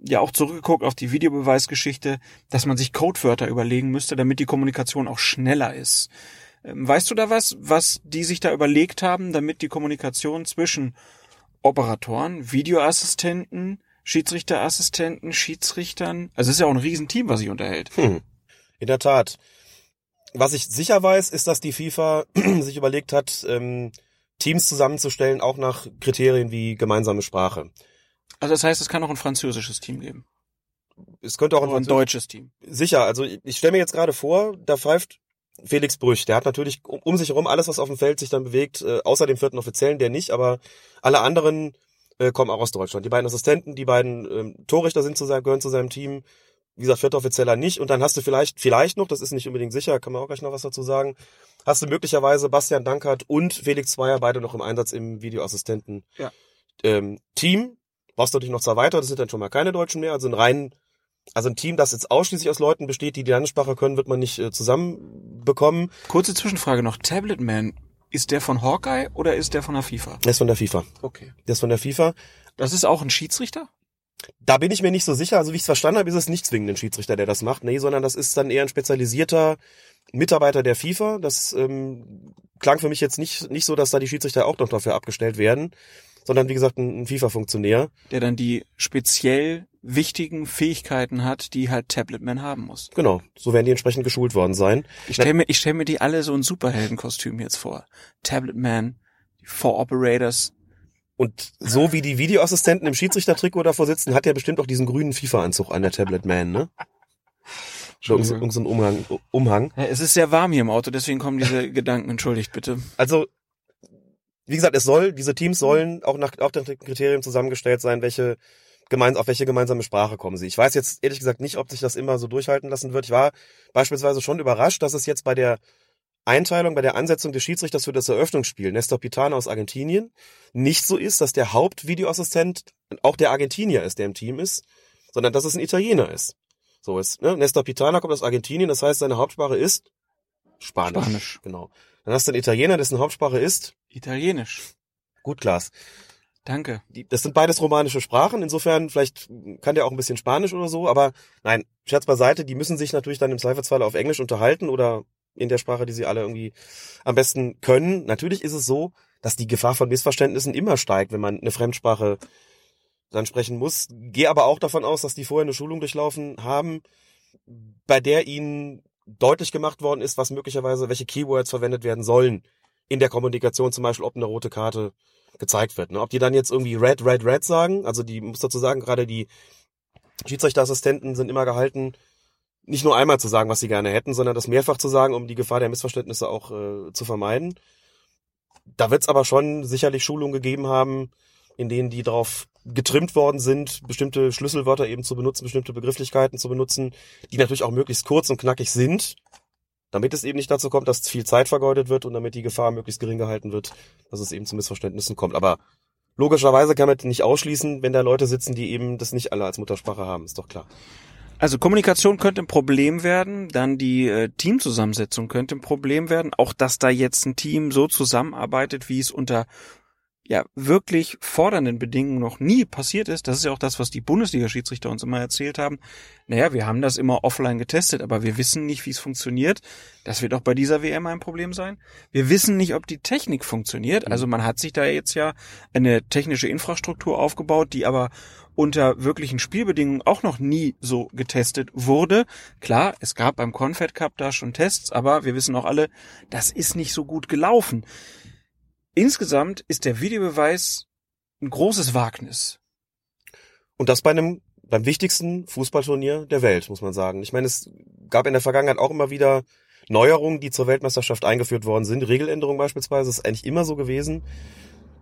ja 0.06 0.20
auch 0.20 0.30
zurückgeguckt 0.30 0.84
auf 0.84 0.94
die 0.94 1.12
Videobeweisgeschichte, 1.12 2.18
dass 2.50 2.66
man 2.66 2.76
sich 2.76 2.92
Codewörter 2.92 3.48
überlegen 3.48 3.90
müsste, 3.90 4.16
damit 4.16 4.38
die 4.38 4.44
Kommunikation 4.44 5.08
auch 5.08 5.18
schneller 5.18 5.74
ist. 5.74 6.10
Ähm, 6.64 6.86
weißt 6.86 7.10
du 7.10 7.14
da 7.14 7.30
was, 7.30 7.56
was 7.60 8.00
die 8.04 8.24
sich 8.24 8.40
da 8.40 8.52
überlegt 8.52 9.02
haben, 9.02 9.32
damit 9.32 9.62
die 9.62 9.68
Kommunikation 9.68 10.44
zwischen 10.44 10.94
Operatoren, 11.62 12.52
Videoassistenten, 12.52 13.80
Schiedsrichterassistenten, 14.04 15.32
Schiedsrichtern, 15.32 16.30
also 16.34 16.50
es 16.50 16.56
ist 16.56 16.60
ja 16.60 16.66
auch 16.66 16.70
ein 16.70 16.76
Riesenteam, 16.76 17.28
was 17.28 17.40
sich 17.40 17.48
unterhält. 17.48 17.90
Hm. 17.96 18.20
In 18.78 18.86
der 18.86 18.98
Tat. 18.98 19.38
Was 20.34 20.52
ich 20.52 20.66
sicher 20.66 21.02
weiß, 21.02 21.30
ist, 21.30 21.46
dass 21.46 21.60
die 21.60 21.72
FIFA 21.72 22.24
sich 22.60 22.76
überlegt 22.76 23.12
hat, 23.12 23.46
ähm, 23.48 23.92
Teams 24.38 24.66
zusammenzustellen, 24.66 25.40
auch 25.40 25.56
nach 25.56 25.86
Kriterien 26.00 26.50
wie 26.50 26.74
gemeinsame 26.74 27.22
Sprache. 27.22 27.70
Also 28.40 28.54
das 28.54 28.64
heißt, 28.64 28.80
es 28.80 28.88
kann 28.88 29.02
auch 29.02 29.10
ein 29.10 29.16
französisches 29.16 29.80
Team 29.80 30.00
geben. 30.00 30.24
Es 31.20 31.38
könnte 31.38 31.56
auch 31.56 31.62
ein, 31.62 31.74
ein 31.74 31.84
deutsches 31.84 32.28
Team. 32.28 32.50
Sicher, 32.60 33.04
also 33.04 33.24
ich 33.24 33.56
stelle 33.56 33.72
mir 33.72 33.78
jetzt 33.78 33.92
gerade 33.92 34.12
vor, 34.12 34.56
da 34.56 34.76
pfeift 34.76 35.20
Felix 35.64 35.96
Brüch, 35.96 36.24
der 36.24 36.36
hat 36.36 36.44
natürlich 36.44 36.84
um 36.84 37.16
sich 37.16 37.28
herum 37.28 37.46
alles, 37.46 37.68
was 37.68 37.78
auf 37.78 37.88
dem 37.88 37.98
Feld 37.98 38.20
sich 38.20 38.28
dann 38.28 38.44
bewegt, 38.44 38.82
äh, 38.82 39.00
außer 39.04 39.26
dem 39.26 39.36
vierten 39.36 39.58
Offiziellen, 39.58 39.98
der 39.98 40.10
nicht, 40.10 40.30
aber 40.30 40.58
alle 41.00 41.20
anderen 41.20 41.72
äh, 42.18 42.32
kommen 42.32 42.50
auch 42.50 42.60
aus 42.60 42.72
Deutschland. 42.72 43.04
Die 43.06 43.10
beiden 43.10 43.26
Assistenten, 43.26 43.74
die 43.74 43.84
beiden 43.84 44.30
ähm, 44.30 44.66
Torrichter 44.66 45.02
sind 45.02 45.16
zu 45.16 45.26
seinem, 45.26 45.42
gehören 45.42 45.60
zu 45.60 45.70
seinem 45.70 45.90
Team 45.90 46.22
wie 46.76 46.82
gesagt, 46.82 47.00
vierter 47.00 47.18
Offizieller 47.18 47.56
nicht. 47.56 47.80
Und 47.80 47.90
dann 47.90 48.02
hast 48.02 48.16
du 48.16 48.20
vielleicht, 48.22 48.60
vielleicht 48.60 48.96
noch, 48.96 49.06
das 49.06 49.20
ist 49.20 49.32
nicht 49.32 49.46
unbedingt 49.46 49.72
sicher, 49.72 50.00
kann 50.00 50.12
man 50.12 50.22
auch 50.22 50.26
gleich 50.26 50.42
noch 50.42 50.52
was 50.52 50.62
dazu 50.62 50.82
sagen, 50.82 51.16
hast 51.64 51.82
du 51.82 51.86
möglicherweise 51.86 52.48
Bastian 52.48 52.84
Dankert 52.84 53.24
und 53.26 53.54
Felix 53.54 53.92
Zweier 53.92 54.18
beide 54.18 54.40
noch 54.40 54.54
im 54.54 54.62
Einsatz 54.62 54.92
im 54.92 55.22
Videoassistenten 55.22 56.04
ja. 56.16 56.32
ähm, 56.82 57.20
Team. 57.34 57.76
Brauchst 58.16 58.34
du 58.34 58.36
natürlich 58.36 58.52
noch 58.52 58.60
zwei 58.60 58.76
weitere, 58.76 59.00
das 59.00 59.08
sind 59.08 59.18
dann 59.18 59.28
schon 59.28 59.40
mal 59.40 59.48
keine 59.48 59.72
Deutschen 59.72 60.00
mehr, 60.00 60.12
also 60.12 60.28
ein 60.28 60.34
rein, 60.34 60.74
also 61.32 61.48
ein 61.48 61.56
Team, 61.56 61.76
das 61.76 61.92
jetzt 61.92 62.10
ausschließlich 62.10 62.50
aus 62.50 62.58
Leuten 62.58 62.86
besteht, 62.86 63.16
die 63.16 63.24
die 63.24 63.30
Landessprache 63.30 63.76
können, 63.76 63.96
wird 63.96 64.08
man 64.08 64.18
nicht 64.18 64.38
äh, 64.38 64.50
zusammenbekommen. 64.50 65.90
Kurze 66.08 66.34
Zwischenfrage 66.34 66.82
noch, 66.82 66.96
Tablet 66.96 67.40
Man, 67.40 67.74
ist 68.10 68.30
der 68.30 68.40
von 68.40 68.62
Hawkeye 68.62 69.08
oder 69.14 69.34
ist 69.34 69.54
der 69.54 69.62
von 69.62 69.74
der 69.74 69.82
FIFA? 69.82 70.18
Der 70.24 70.30
ist 70.30 70.38
von 70.38 70.46
der 70.46 70.56
FIFA. 70.56 70.84
Okay. 71.02 71.32
Der 71.48 71.54
ist 71.54 71.60
von 71.60 71.68
der 71.68 71.78
FIFA. 71.78 72.14
Das 72.56 72.72
ist 72.72 72.84
auch 72.84 73.02
ein 73.02 73.10
Schiedsrichter? 73.10 73.68
Da 74.40 74.58
bin 74.58 74.70
ich 74.70 74.82
mir 74.82 74.90
nicht 74.90 75.04
so 75.04 75.14
sicher. 75.14 75.38
Also 75.38 75.52
wie 75.52 75.56
ich 75.56 75.62
es 75.62 75.66
verstanden 75.66 75.98
habe, 75.98 76.08
ist 76.08 76.14
es 76.14 76.28
nicht 76.28 76.46
zwingend 76.46 76.70
ein 76.70 76.76
Schiedsrichter, 76.76 77.16
der 77.16 77.26
das 77.26 77.42
macht. 77.42 77.64
Nee, 77.64 77.78
sondern 77.78 78.02
das 78.02 78.14
ist 78.14 78.36
dann 78.36 78.50
eher 78.50 78.62
ein 78.62 78.68
spezialisierter 78.68 79.56
Mitarbeiter 80.12 80.62
der 80.62 80.76
FIFA. 80.76 81.18
Das 81.18 81.52
ähm, 81.54 82.34
klang 82.60 82.78
für 82.78 82.88
mich 82.88 83.00
jetzt 83.00 83.18
nicht, 83.18 83.50
nicht 83.50 83.64
so, 83.64 83.74
dass 83.74 83.90
da 83.90 83.98
die 83.98 84.08
Schiedsrichter 84.08 84.46
auch 84.46 84.58
noch 84.58 84.68
dafür 84.68 84.94
abgestellt 84.94 85.36
werden, 85.36 85.72
sondern 86.24 86.48
wie 86.48 86.54
gesagt 86.54 86.78
ein, 86.78 87.02
ein 87.02 87.06
FIFA-Funktionär. 87.06 87.88
Der 88.10 88.20
dann 88.20 88.36
die 88.36 88.64
speziell 88.76 89.66
wichtigen 89.82 90.46
Fähigkeiten 90.46 91.24
hat, 91.24 91.54
die 91.54 91.68
halt 91.70 91.88
Tabletman 91.88 92.42
haben 92.42 92.62
muss. 92.62 92.90
Genau, 92.94 93.20
so 93.36 93.52
werden 93.52 93.66
die 93.66 93.70
entsprechend 93.70 94.04
geschult 94.04 94.34
worden 94.34 94.54
sein. 94.54 94.86
Ich 95.08 95.16
stelle 95.16 95.34
mir, 95.34 95.44
ich 95.46 95.58
stell 95.58 95.74
mir 95.74 95.84
die 95.84 96.00
alle 96.00 96.22
so 96.22 96.34
ein 96.34 96.42
Superheldenkostüm 96.42 97.38
jetzt 97.38 97.56
vor. 97.56 97.84
Tabletman, 98.22 98.96
die 99.40 99.46
Four 99.46 99.78
Operators, 99.78 100.52
und 101.16 101.52
so 101.60 101.92
wie 101.92 102.02
die 102.02 102.18
Videoassistenten 102.18 102.88
im 102.88 102.94
Schiedsrichtertrikot 102.94 103.62
davor 103.62 103.86
sitzen, 103.86 104.14
hat 104.14 104.26
er 104.26 104.34
bestimmt 104.34 104.58
auch 104.58 104.66
diesen 104.66 104.86
grünen 104.86 105.12
FIFA-Anzug 105.12 105.70
an, 105.70 105.82
der 105.82 105.92
Tablet 105.92 106.24
Man, 106.24 106.50
ne? 106.50 106.70
Irgend 108.06 108.26
so, 108.26 108.50
so 108.50 108.60
ein 108.60 108.66
Umhang, 108.66 109.04
Umhang. 109.30 109.72
Ja, 109.76 109.84
es 109.84 110.00
ist 110.00 110.14
sehr 110.14 110.30
warm 110.30 110.52
hier 110.52 110.60
im 110.60 110.70
Auto, 110.70 110.90
deswegen 110.90 111.18
kommen 111.18 111.38
diese 111.38 111.70
Gedanken, 111.70 112.10
entschuldigt 112.10 112.52
bitte. 112.52 112.78
Also, 112.96 113.26
wie 114.46 114.56
gesagt, 114.56 114.76
es 114.76 114.84
soll, 114.84 115.12
diese 115.12 115.34
Teams 115.34 115.58
sollen 115.58 116.02
auch 116.02 116.18
nach 116.18 116.38
auch 116.40 116.50
den 116.50 116.64
Kriterien 116.64 117.22
zusammengestellt 117.22 117.80
sein, 117.80 118.02
welche 118.02 118.36
gemein, 118.90 119.16
auf 119.16 119.26
welche 119.26 119.46
gemeinsame 119.46 119.82
Sprache 119.82 120.16
kommen 120.16 120.36
sie. 120.36 120.46
Ich 120.46 120.58
weiß 120.58 120.74
jetzt 120.74 121.02
ehrlich 121.02 121.18
gesagt 121.18 121.40
nicht, 121.40 121.56
ob 121.56 121.70
sich 121.70 121.80
das 121.80 121.96
immer 121.96 122.18
so 122.18 122.26
durchhalten 122.26 122.68
lassen 122.68 122.92
wird. 122.92 123.06
Ich 123.06 123.10
war 123.10 123.32
beispielsweise 123.72 124.20
schon 124.20 124.38
überrascht, 124.38 124.82
dass 124.82 124.94
es 124.94 125.06
jetzt 125.06 125.24
bei 125.24 125.34
der 125.34 125.58
Einteilung 126.26 126.74
bei 126.74 126.80
der 126.80 126.94
Ansetzung 126.94 127.32
des 127.32 127.42
Schiedsrichters 127.42 127.84
für 127.84 127.92
das 127.92 128.08
Eröffnungsspiel, 128.08 128.72
Nestor 128.72 128.98
Pitana 128.98 129.36
aus 129.36 129.46
Argentinien, 129.46 130.10
nicht 130.52 130.86
so 130.86 130.96
ist, 130.96 131.20
dass 131.20 131.32
der 131.32 131.52
Hauptvideoassistent 131.52 132.64
auch 133.02 133.16
der 133.16 133.30
Argentinier 133.30 133.82
ist, 133.82 133.98
der 133.98 134.06
im 134.06 134.14
Team 134.14 134.38
ist, 134.38 134.64
sondern 135.12 135.32
dass 135.32 135.44
es 135.44 135.54
ein 135.54 135.60
Italiener 135.60 136.10
ist. 136.10 136.36
So 136.80 136.98
ist, 136.98 137.20
ne? 137.20 137.36
Nestor 137.36 137.62
Pitana 137.62 138.00
kommt 138.00 138.12
aus 138.12 138.22
Argentinien, 138.22 138.68
das 138.68 138.82
heißt, 138.82 139.00
seine 139.00 139.16
Hauptsprache 139.16 139.56
ist 139.56 139.90
Spanisch. 140.58 141.04
Spanisch. 141.04 141.40
Genau. 141.42 141.70
Dann 142.04 142.14
hast 142.14 142.26
du 142.26 142.32
einen 142.32 142.38
Italiener, 142.38 142.76
dessen 142.76 142.98
Hauptsprache 142.98 143.38
ist 143.38 143.74
Italienisch. 143.94 144.74
Gut, 145.22 145.40
Klaas. 145.40 145.70
Danke. 146.44 146.82
Das 147.08 147.22
sind 147.22 147.32
beides 147.32 147.62
romanische 147.62 148.02
Sprachen, 148.02 148.42
insofern 148.42 148.90
vielleicht 148.90 149.30
kann 149.62 149.74
der 149.74 149.86
auch 149.86 149.90
ein 149.90 149.96
bisschen 149.96 150.18
Spanisch 150.18 150.52
oder 150.52 150.68
so, 150.68 150.86
aber 150.86 151.12
nein, 151.42 151.64
Scherz 151.86 152.04
beiseite, 152.04 152.44
die 152.44 152.54
müssen 152.54 152.76
sich 152.76 152.92
natürlich 152.92 153.18
dann 153.18 153.30
im 153.30 153.38
Zweifelsfall 153.38 153.82
auf 153.82 153.94
Englisch 153.94 154.20
unterhalten 154.20 154.68
oder 154.68 155.04
in 155.34 155.48
der 155.48 155.56
Sprache, 155.56 155.86
die 155.86 155.94
sie 155.94 156.04
alle 156.04 156.20
irgendwie 156.20 156.52
am 157.04 157.14
besten 157.14 157.60
können. 157.62 158.04
Natürlich 158.04 158.44
ist 158.44 158.52
es 158.52 158.66
so, 158.66 158.92
dass 159.22 159.36
die 159.36 159.46
Gefahr 159.46 159.74
von 159.74 159.88
Missverständnissen 159.88 160.52
immer 160.52 160.76
steigt, 160.76 161.12
wenn 161.12 161.20
man 161.20 161.40
eine 161.40 161.50
Fremdsprache 161.50 162.18
dann 163.10 163.24
sprechen 163.24 163.58
muss. 163.58 163.88
Gehe 163.90 164.28
aber 164.28 164.44
auch 164.44 164.58
davon 164.58 164.84
aus, 164.84 165.00
dass 165.00 165.14
die 165.14 165.24
vorher 165.24 165.44
eine 165.44 165.54
Schulung 165.54 165.80
durchlaufen 165.80 166.36
haben, 166.44 166.82
bei 167.86 168.00
der 168.00 168.26
ihnen 168.26 168.82
deutlich 169.06 169.50
gemacht 169.50 169.80
worden 169.80 170.02
ist, 170.02 170.18
was 170.18 170.30
möglicherweise, 170.30 170.90
welche 170.90 171.06
Keywords 171.06 171.50
verwendet 171.50 171.84
werden 171.84 172.04
sollen 172.04 172.42
in 172.88 172.98
der 172.98 173.08
Kommunikation, 173.08 173.72
zum 173.72 173.82
Beispiel, 173.82 174.04
ob 174.04 174.16
eine 174.16 174.24
rote 174.24 174.50
Karte 174.50 174.92
gezeigt 175.38 175.76
wird. 175.76 175.90
Ne? 175.90 176.00
Ob 176.00 176.10
die 176.10 176.18
dann 176.18 176.34
jetzt 176.34 176.50
irgendwie 176.50 176.74
red, 176.74 177.04
red, 177.04 177.24
red 177.24 177.44
sagen, 177.44 177.86
also 177.86 178.02
die, 178.02 178.20
muss 178.20 178.38
dazu 178.38 178.58
sagen, 178.58 178.80
gerade 178.80 179.06
die 179.06 179.26
Schiedsrichterassistenten 180.26 181.16
sind 181.16 181.28
immer 181.28 181.44
gehalten, 181.44 181.92
nicht 182.66 182.84
nur 182.84 182.96
einmal 182.96 183.20
zu 183.20 183.28
sagen, 183.28 183.50
was 183.50 183.60
sie 183.60 183.68
gerne 183.68 183.90
hätten, 183.90 184.14
sondern 184.14 184.34
das 184.34 184.48
mehrfach 184.48 184.78
zu 184.78 184.88
sagen, 184.88 185.14
um 185.14 185.26
die 185.26 185.34
Gefahr 185.34 185.60
der 185.60 185.68
Missverständnisse 185.68 186.28
auch 186.28 186.50
äh, 186.50 186.92
zu 186.92 187.04
vermeiden. 187.04 187.54
Da 188.76 188.90
wird 188.90 189.02
es 189.02 189.08
aber 189.08 189.24
schon 189.24 189.64
sicherlich 189.64 190.04
Schulungen 190.04 190.32
gegeben 190.32 190.66
haben, 190.66 191.10
in 191.56 191.68
denen 191.68 191.90
die 191.90 192.02
darauf 192.02 192.46
getrimmt 192.64 193.14
worden 193.14 193.40
sind, 193.40 193.86
bestimmte 193.86 194.32
Schlüsselwörter 194.32 194.86
eben 194.88 195.04
zu 195.04 195.14
benutzen, 195.14 195.44
bestimmte 195.44 195.74
Begrifflichkeiten 195.74 196.38
zu 196.38 196.48
benutzen, 196.48 196.94
die 197.30 197.36
natürlich 197.36 197.62
auch 197.62 197.70
möglichst 197.70 198.06
kurz 198.06 198.30
und 198.30 198.38
knackig 198.38 198.70
sind, 198.70 199.16
damit 199.94 200.12
es 200.12 200.24
eben 200.24 200.36
nicht 200.36 200.50
dazu 200.50 200.70
kommt, 200.70 200.88
dass 200.88 201.08
viel 201.08 201.24
Zeit 201.24 201.48
vergeudet 201.48 201.88
wird 201.88 202.04
und 202.04 202.14
damit 202.14 202.34
die 202.34 202.42
Gefahr 202.42 202.72
möglichst 202.72 202.98
gering 202.98 203.16
gehalten 203.16 203.52
wird, 203.52 203.72
dass 204.10 204.18
es 204.18 204.32
eben 204.32 204.44
zu 204.44 204.56
Missverständnissen 204.56 205.14
kommt. 205.14 205.36
Aber 205.36 205.58
logischerweise 206.16 206.74
kann 206.74 206.88
man 206.88 206.96
nicht 207.04 207.22
ausschließen, 207.22 207.80
wenn 207.80 207.92
da 207.92 208.00
Leute 208.00 208.26
sitzen, 208.26 208.56
die 208.56 208.72
eben 208.72 208.98
das 208.98 209.12
nicht 209.12 209.32
alle 209.32 209.44
als 209.44 209.56
Muttersprache 209.56 210.04
haben, 210.04 210.24
ist 210.24 210.36
doch 210.36 210.48
klar. 210.48 210.66
Also 211.38 211.58
Kommunikation 211.58 212.16
könnte 212.16 212.42
ein 212.42 212.48
Problem 212.48 213.04
werden, 213.04 213.48
dann 213.48 213.78
die 213.78 214.08
äh, 214.08 214.30
Teamzusammensetzung 214.36 215.28
könnte 215.28 215.54
ein 215.54 215.60
Problem 215.60 216.10
werden, 216.10 216.32
auch 216.36 216.52
dass 216.52 216.80
da 216.80 216.88
jetzt 216.90 217.24
ein 217.24 217.36
Team 217.36 217.70
so 217.70 217.86
zusammenarbeitet, 217.86 218.88
wie 218.88 218.98
es 218.98 219.12
unter 219.12 219.46
ja 220.26 220.44
wirklich 220.54 221.18
fordernden 221.20 221.78
Bedingungen 221.78 222.18
noch 222.18 222.40
nie 222.40 222.64
passiert 222.64 223.08
ist. 223.08 223.28
Das 223.28 223.38
ist 223.38 223.44
ja 223.44 223.52
auch 223.52 223.58
das, 223.58 223.78
was 223.78 223.90
die 223.90 224.00
Bundesliga-Schiedsrichter 224.00 224.90
uns 224.90 225.02
immer 225.02 225.20
erzählt 225.20 225.58
haben. 225.58 225.78
Naja, 226.26 226.54
wir 226.54 226.66
haben 226.66 226.80
das 226.80 226.96
immer 226.96 227.24
offline 227.24 227.58
getestet, 227.58 228.00
aber 228.00 228.22
wir 228.22 228.38
wissen 228.38 228.64
nicht, 228.64 228.86
wie 228.86 228.90
es 228.90 228.98
funktioniert. 228.98 229.60
Das 230.02 230.22
wird 230.22 230.32
auch 230.32 230.40
bei 230.40 230.54
dieser 230.54 230.82
WM 230.82 231.06
ein 231.06 231.20
Problem 231.20 231.52
sein. 231.52 231.78
Wir 232.10 232.30
wissen 232.30 232.56
nicht, 232.56 232.74
ob 232.74 232.86
die 232.86 232.98
Technik 232.98 233.44
funktioniert. 233.44 234.10
Also 234.10 234.26
man 234.26 234.44
hat 234.44 234.58
sich 234.58 234.72
da 234.72 234.86
jetzt 234.86 235.14
ja 235.14 235.34
eine 235.74 236.02
technische 236.02 236.48
Infrastruktur 236.48 237.18
aufgebaut, 237.18 237.74
die 237.74 237.84
aber 237.84 238.08
unter 238.54 239.02
wirklichen 239.02 239.38
Spielbedingungen 239.38 240.02
auch 240.02 240.22
noch 240.22 240.38
nie 240.38 240.76
so 240.80 241.08
getestet 241.12 241.70
wurde. 241.74 242.24
Klar, 242.60 242.94
es 243.00 243.14
gab 243.14 243.36
beim 243.36 243.52
Confed 243.52 243.94
Cup 243.94 244.14
da 244.16 244.32
schon 244.32 244.52
Tests, 244.52 244.92
aber 244.92 245.24
wir 245.24 245.34
wissen 245.34 245.56
auch 245.56 245.64
alle, 245.64 245.88
das 246.30 246.50
ist 246.50 246.76
nicht 246.76 246.92
so 246.92 247.04
gut 247.04 247.28
gelaufen. 247.28 247.84
Insgesamt 248.94 249.64
ist 249.66 249.84
der 249.84 250.00
Videobeweis 250.00 250.86
ein 251.42 251.50
großes 251.50 251.94
Wagnis. 251.94 252.60
Und 253.76 253.88
das 253.88 254.02
bei 254.02 254.10
einem 254.10 254.40
beim 254.62 254.86
wichtigsten 254.86 255.46
Fußballturnier 255.46 256.26
der 256.26 256.42
Welt, 256.42 256.68
muss 256.68 256.80
man 256.80 256.92
sagen. 256.92 257.22
Ich 257.22 257.32
meine, 257.32 257.46
es 257.46 257.68
gab 258.08 258.26
in 258.26 258.32
der 258.32 258.42
Vergangenheit 258.42 258.78
auch 258.78 258.90
immer 258.90 259.10
wieder 259.10 259.42
Neuerungen, 259.88 260.40
die 260.40 260.50
zur 260.50 260.66
Weltmeisterschaft 260.66 261.24
eingeführt 261.24 261.64
worden 261.64 261.84
sind. 261.84 262.06
Regeländerungen 262.08 262.58
beispielsweise 262.58 263.10
ist 263.10 263.26
eigentlich 263.26 263.44
immer 263.44 263.64
so 263.64 263.76
gewesen, 263.76 264.22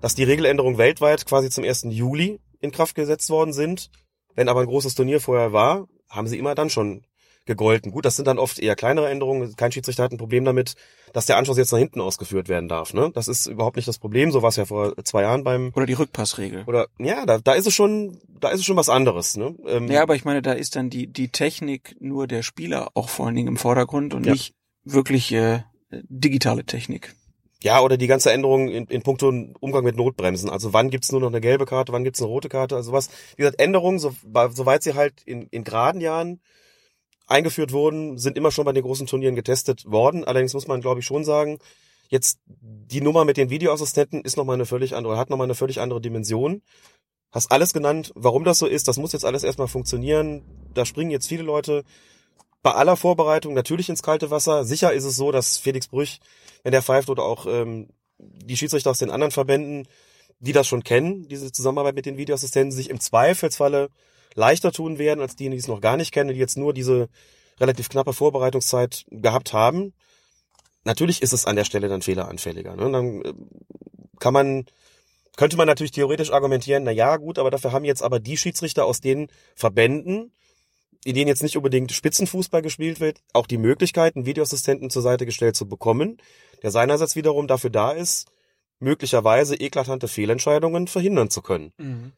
dass 0.00 0.14
die 0.14 0.24
Regeländerungen 0.24 0.78
weltweit 0.78 1.26
quasi 1.26 1.48
zum 1.50 1.64
1. 1.64 1.86
Juli 1.90 2.40
in 2.60 2.72
Kraft 2.72 2.94
gesetzt 2.94 3.30
worden 3.30 3.52
sind. 3.52 3.90
Wenn 4.34 4.48
aber 4.48 4.60
ein 4.60 4.66
großes 4.66 4.94
Turnier 4.94 5.20
vorher 5.20 5.52
war, 5.52 5.86
haben 6.08 6.26
sie 6.26 6.38
immer 6.38 6.54
dann 6.54 6.70
schon 6.70 7.06
gegolten. 7.44 7.90
Gut, 7.92 8.04
das 8.04 8.16
sind 8.16 8.26
dann 8.28 8.38
oft 8.38 8.58
eher 8.58 8.76
kleinere 8.76 9.08
Änderungen. 9.08 9.54
Kein 9.56 9.72
Schiedsrichter 9.72 10.04
hat 10.04 10.12
ein 10.12 10.18
Problem 10.18 10.44
damit, 10.44 10.74
dass 11.12 11.26
der 11.26 11.36
Anschluss 11.36 11.58
jetzt 11.58 11.72
nach 11.72 11.78
hinten 11.78 12.00
ausgeführt 12.00 12.48
werden 12.48 12.68
darf. 12.68 12.94
Ne? 12.94 13.10
Das 13.14 13.28
ist 13.28 13.46
überhaupt 13.46 13.76
nicht 13.76 13.88
das 13.88 13.98
Problem. 13.98 14.30
So 14.30 14.42
war 14.42 14.48
es 14.50 14.56
ja 14.56 14.64
vor 14.64 14.94
zwei 15.04 15.22
Jahren 15.22 15.42
beim 15.44 15.72
Oder 15.74 15.86
die 15.86 15.92
Rückpassregel. 15.94 16.64
oder 16.66 16.86
ja, 16.98 17.26
da, 17.26 17.38
da 17.38 17.52
ist 17.54 17.66
es 17.66 17.74
schon, 17.74 18.18
da 18.40 18.50
ist 18.50 18.60
es 18.60 18.64
schon 18.64 18.76
was 18.76 18.88
anderes. 18.88 19.36
Ne? 19.36 19.54
Ähm, 19.66 19.88
Ja, 19.88 20.02
aber 20.02 20.14
ich 20.14 20.24
meine, 20.24 20.40
da 20.42 20.52
ist 20.52 20.76
dann 20.76 20.88
die, 20.90 21.06
die 21.08 21.28
Technik 21.28 21.96
nur 22.00 22.26
der 22.26 22.42
Spieler 22.42 22.90
auch 22.94 23.08
vor 23.08 23.26
allen 23.26 23.34
Dingen 23.34 23.48
im 23.48 23.56
Vordergrund 23.56 24.14
und 24.14 24.24
Ja. 24.24 24.32
nicht 24.32 24.54
wirklich 24.84 25.32
äh, 25.32 25.62
digitale 25.90 26.64
Technik. 26.64 27.14
Ja, 27.62 27.80
oder 27.80 27.96
die 27.96 28.08
ganze 28.08 28.32
Änderung 28.32 28.68
in, 28.68 28.86
in 28.86 29.02
puncto 29.02 29.28
Umgang 29.60 29.84
mit 29.84 29.96
Notbremsen. 29.96 30.50
Also 30.50 30.72
wann 30.72 30.90
gibt's 30.90 31.12
nur 31.12 31.20
noch 31.20 31.28
eine 31.28 31.40
gelbe 31.40 31.64
Karte, 31.64 31.92
wann 31.92 32.02
gibt's 32.02 32.20
eine 32.20 32.28
rote 32.28 32.48
Karte, 32.48 32.74
also 32.74 32.90
was. 32.92 33.08
Wie 33.36 33.42
gesagt, 33.42 33.60
Änderungen, 33.60 34.00
so, 34.00 34.12
soweit 34.52 34.82
sie 34.82 34.94
halt 34.94 35.22
in, 35.24 35.46
in 35.48 35.62
geraden 35.62 36.00
Jahren 36.00 36.40
eingeführt 37.32 37.72
wurden, 37.72 38.18
sind 38.18 38.36
immer 38.36 38.50
schon 38.50 38.64
bei 38.64 38.72
den 38.72 38.84
großen 38.84 39.06
Turnieren 39.06 39.34
getestet 39.34 39.90
worden. 39.90 40.24
Allerdings 40.24 40.54
muss 40.54 40.68
man, 40.68 40.80
glaube 40.80 41.00
ich, 41.00 41.06
schon 41.06 41.24
sagen, 41.24 41.58
jetzt 42.08 42.38
die 42.46 43.00
Nummer 43.00 43.24
mit 43.24 43.36
den 43.36 43.50
Videoassistenten 43.50 44.22
ist 44.22 44.36
nochmal 44.36 44.54
eine 44.54 44.66
völlig 44.66 44.94
andere, 44.94 45.16
hat 45.16 45.30
nochmal 45.30 45.46
eine 45.46 45.54
völlig 45.54 45.80
andere 45.80 46.00
Dimension. 46.00 46.62
Hast 47.32 47.50
alles 47.50 47.72
genannt, 47.72 48.12
warum 48.14 48.44
das 48.44 48.58
so 48.58 48.66
ist, 48.66 48.86
das 48.86 48.98
muss 48.98 49.12
jetzt 49.12 49.24
alles 49.24 49.42
erstmal 49.42 49.68
funktionieren. 49.68 50.42
Da 50.74 50.84
springen 50.84 51.10
jetzt 51.10 51.26
viele 51.26 51.42
Leute 51.42 51.82
bei 52.62 52.72
aller 52.72 52.96
Vorbereitung 52.96 53.54
natürlich 53.54 53.88
ins 53.88 54.02
kalte 54.02 54.30
Wasser. 54.30 54.64
Sicher 54.64 54.92
ist 54.92 55.04
es 55.04 55.16
so, 55.16 55.32
dass 55.32 55.56
Felix 55.56 55.88
Brüch, 55.88 56.20
wenn 56.62 56.72
der 56.72 56.82
pfeift 56.82 57.08
oder 57.08 57.24
auch 57.24 57.46
ähm, 57.46 57.88
die 58.18 58.56
Schiedsrichter 58.56 58.90
aus 58.90 58.98
den 58.98 59.10
anderen 59.10 59.32
Verbänden, 59.32 59.88
die 60.38 60.52
das 60.52 60.66
schon 60.66 60.84
kennen, 60.84 61.26
diese 61.28 61.50
Zusammenarbeit 61.50 61.94
mit 61.94 62.06
den 62.06 62.18
Videoassistenten, 62.18 62.72
sich 62.72 62.90
im 62.90 63.00
Zweifelsfalle 63.00 63.88
leichter 64.34 64.72
tun 64.72 64.98
werden 64.98 65.20
als 65.20 65.36
die, 65.36 65.48
die 65.48 65.56
es 65.56 65.68
noch 65.68 65.80
gar 65.80 65.96
nicht 65.96 66.12
kennen, 66.12 66.30
die 66.30 66.38
jetzt 66.38 66.56
nur 66.56 66.72
diese 66.72 67.08
relativ 67.60 67.88
knappe 67.88 68.12
Vorbereitungszeit 68.12 69.04
gehabt 69.10 69.52
haben. 69.52 69.92
Natürlich 70.84 71.22
ist 71.22 71.32
es 71.32 71.46
an 71.46 71.56
der 71.56 71.64
Stelle 71.64 71.88
dann 71.88 72.02
fehleranfälliger. 72.02 72.74
Ne? 72.76 72.90
Dann 72.90 73.22
äh, 73.22 73.32
kann 74.18 74.34
man, 74.34 74.66
könnte 75.36 75.56
man 75.56 75.66
natürlich 75.66 75.92
theoretisch 75.92 76.32
argumentieren, 76.32 76.84
na 76.84 76.90
ja, 76.90 77.16
gut, 77.16 77.38
aber 77.38 77.50
dafür 77.50 77.72
haben 77.72 77.84
jetzt 77.84 78.02
aber 78.02 78.20
die 78.20 78.36
Schiedsrichter 78.36 78.84
aus 78.84 79.00
den 79.00 79.28
Verbänden, 79.54 80.32
in 81.04 81.14
denen 81.14 81.28
jetzt 81.28 81.42
nicht 81.42 81.56
unbedingt 81.56 81.92
Spitzenfußball 81.92 82.62
gespielt 82.62 83.00
wird, 83.00 83.20
auch 83.32 83.46
die 83.46 83.58
Möglichkeit, 83.58 84.16
einen 84.16 84.26
Videoassistenten 84.26 84.90
zur 84.90 85.02
Seite 85.02 85.26
gestellt 85.26 85.56
zu 85.56 85.68
bekommen, 85.68 86.18
der 86.62 86.70
seinerseits 86.70 87.16
wiederum 87.16 87.48
dafür 87.48 87.70
da 87.70 87.92
ist, 87.92 88.31
möglicherweise 88.82 89.54
eklatante 89.54 90.08
Fehlentscheidungen 90.08 90.88
verhindern 90.88 91.30
zu 91.30 91.40
können. 91.40 91.72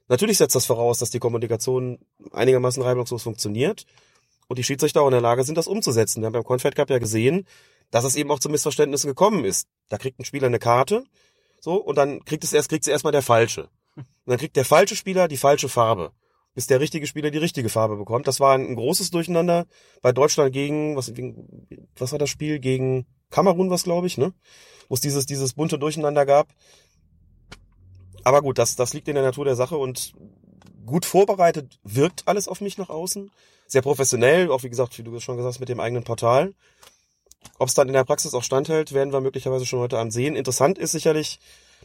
Natürlich 0.08 0.38
setzt 0.38 0.56
das 0.56 0.66
voraus, 0.66 0.98
dass 0.98 1.10
die 1.10 1.18
Kommunikation 1.18 1.98
einigermaßen 2.32 2.82
reibungslos 2.82 3.22
funktioniert 3.22 3.84
und 4.48 4.58
die 4.58 4.64
Schiedsrichter 4.64 5.02
auch 5.02 5.06
in 5.06 5.12
der 5.12 5.20
Lage 5.20 5.44
sind, 5.44 5.58
das 5.58 5.66
umzusetzen. 5.66 6.22
Wir 6.22 6.26
haben 6.26 6.32
beim 6.32 6.44
Confed 6.44 6.74
Cup 6.74 6.90
ja 6.90 6.98
gesehen, 6.98 7.46
dass 7.90 8.04
es 8.04 8.16
eben 8.16 8.30
auch 8.30 8.40
zu 8.40 8.48
Missverständnissen 8.48 9.08
gekommen 9.08 9.44
ist. 9.44 9.68
Da 9.88 9.98
kriegt 9.98 10.18
ein 10.18 10.24
Spieler 10.24 10.46
eine 10.46 10.58
Karte, 10.58 11.04
so, 11.60 11.76
und 11.76 11.96
dann 11.96 12.24
kriegt 12.24 12.44
es 12.44 12.52
erst, 12.52 12.68
kriegt 12.68 12.84
sie 12.84 12.90
erstmal 12.90 13.12
der 13.12 13.22
falsche. 13.22 13.68
Und 13.96 14.06
dann 14.26 14.38
kriegt 14.38 14.56
der 14.56 14.64
falsche 14.64 14.96
Spieler 14.96 15.28
die 15.28 15.36
falsche 15.36 15.68
Farbe, 15.68 16.12
bis 16.54 16.66
der 16.66 16.80
richtige 16.80 17.06
Spieler 17.06 17.30
die 17.30 17.38
richtige 17.38 17.68
Farbe 17.68 17.96
bekommt. 17.96 18.28
Das 18.28 18.40
war 18.40 18.54
ein 18.54 18.76
großes 18.76 19.10
Durcheinander 19.10 19.66
bei 20.02 20.12
Deutschland 20.12 20.52
gegen, 20.52 20.96
was, 20.96 21.12
was 21.98 22.12
war 22.12 22.18
das 22.18 22.30
Spiel? 22.30 22.60
Gegen 22.60 23.06
Kamerun, 23.30 23.70
was 23.70 23.84
glaube 23.84 24.06
ich, 24.06 24.16
ne? 24.16 24.32
Wo 24.88 24.94
es 24.94 25.00
dieses, 25.00 25.26
dieses 25.26 25.54
bunte 25.54 25.78
Durcheinander 25.78 26.24
gab. 26.24 26.48
Aber 28.22 28.42
gut, 28.42 28.58
das, 28.58 28.76
das 28.76 28.94
liegt 28.94 29.08
in 29.08 29.14
der 29.14 29.24
Natur 29.24 29.44
der 29.44 29.56
Sache 29.56 29.76
und 29.76 30.14
gut 30.86 31.04
vorbereitet 31.04 31.78
wirkt 31.82 32.26
alles 32.26 32.48
auf 32.48 32.60
mich 32.60 32.78
nach 32.78 32.88
außen. 32.88 33.30
Sehr 33.66 33.82
professionell, 33.82 34.50
auch 34.50 34.62
wie 34.62 34.70
gesagt, 34.70 34.96
wie 34.98 35.02
du 35.02 35.18
schon 35.20 35.36
gesagt 35.36 35.54
hast, 35.54 35.60
mit 35.60 35.68
dem 35.68 35.80
eigenen 35.80 36.04
Portal. 36.04 36.54
Ob 37.58 37.68
es 37.68 37.74
dann 37.74 37.88
in 37.88 37.94
der 37.94 38.04
Praxis 38.04 38.34
auch 38.34 38.42
standhält, 38.42 38.92
werden 38.92 39.12
wir 39.12 39.20
möglicherweise 39.20 39.66
schon 39.66 39.80
heute 39.80 39.98
Abend 39.98 40.12
sehen. 40.12 40.36
Interessant 40.36 40.78
ist 40.78 40.92
sicherlich, 40.92 41.40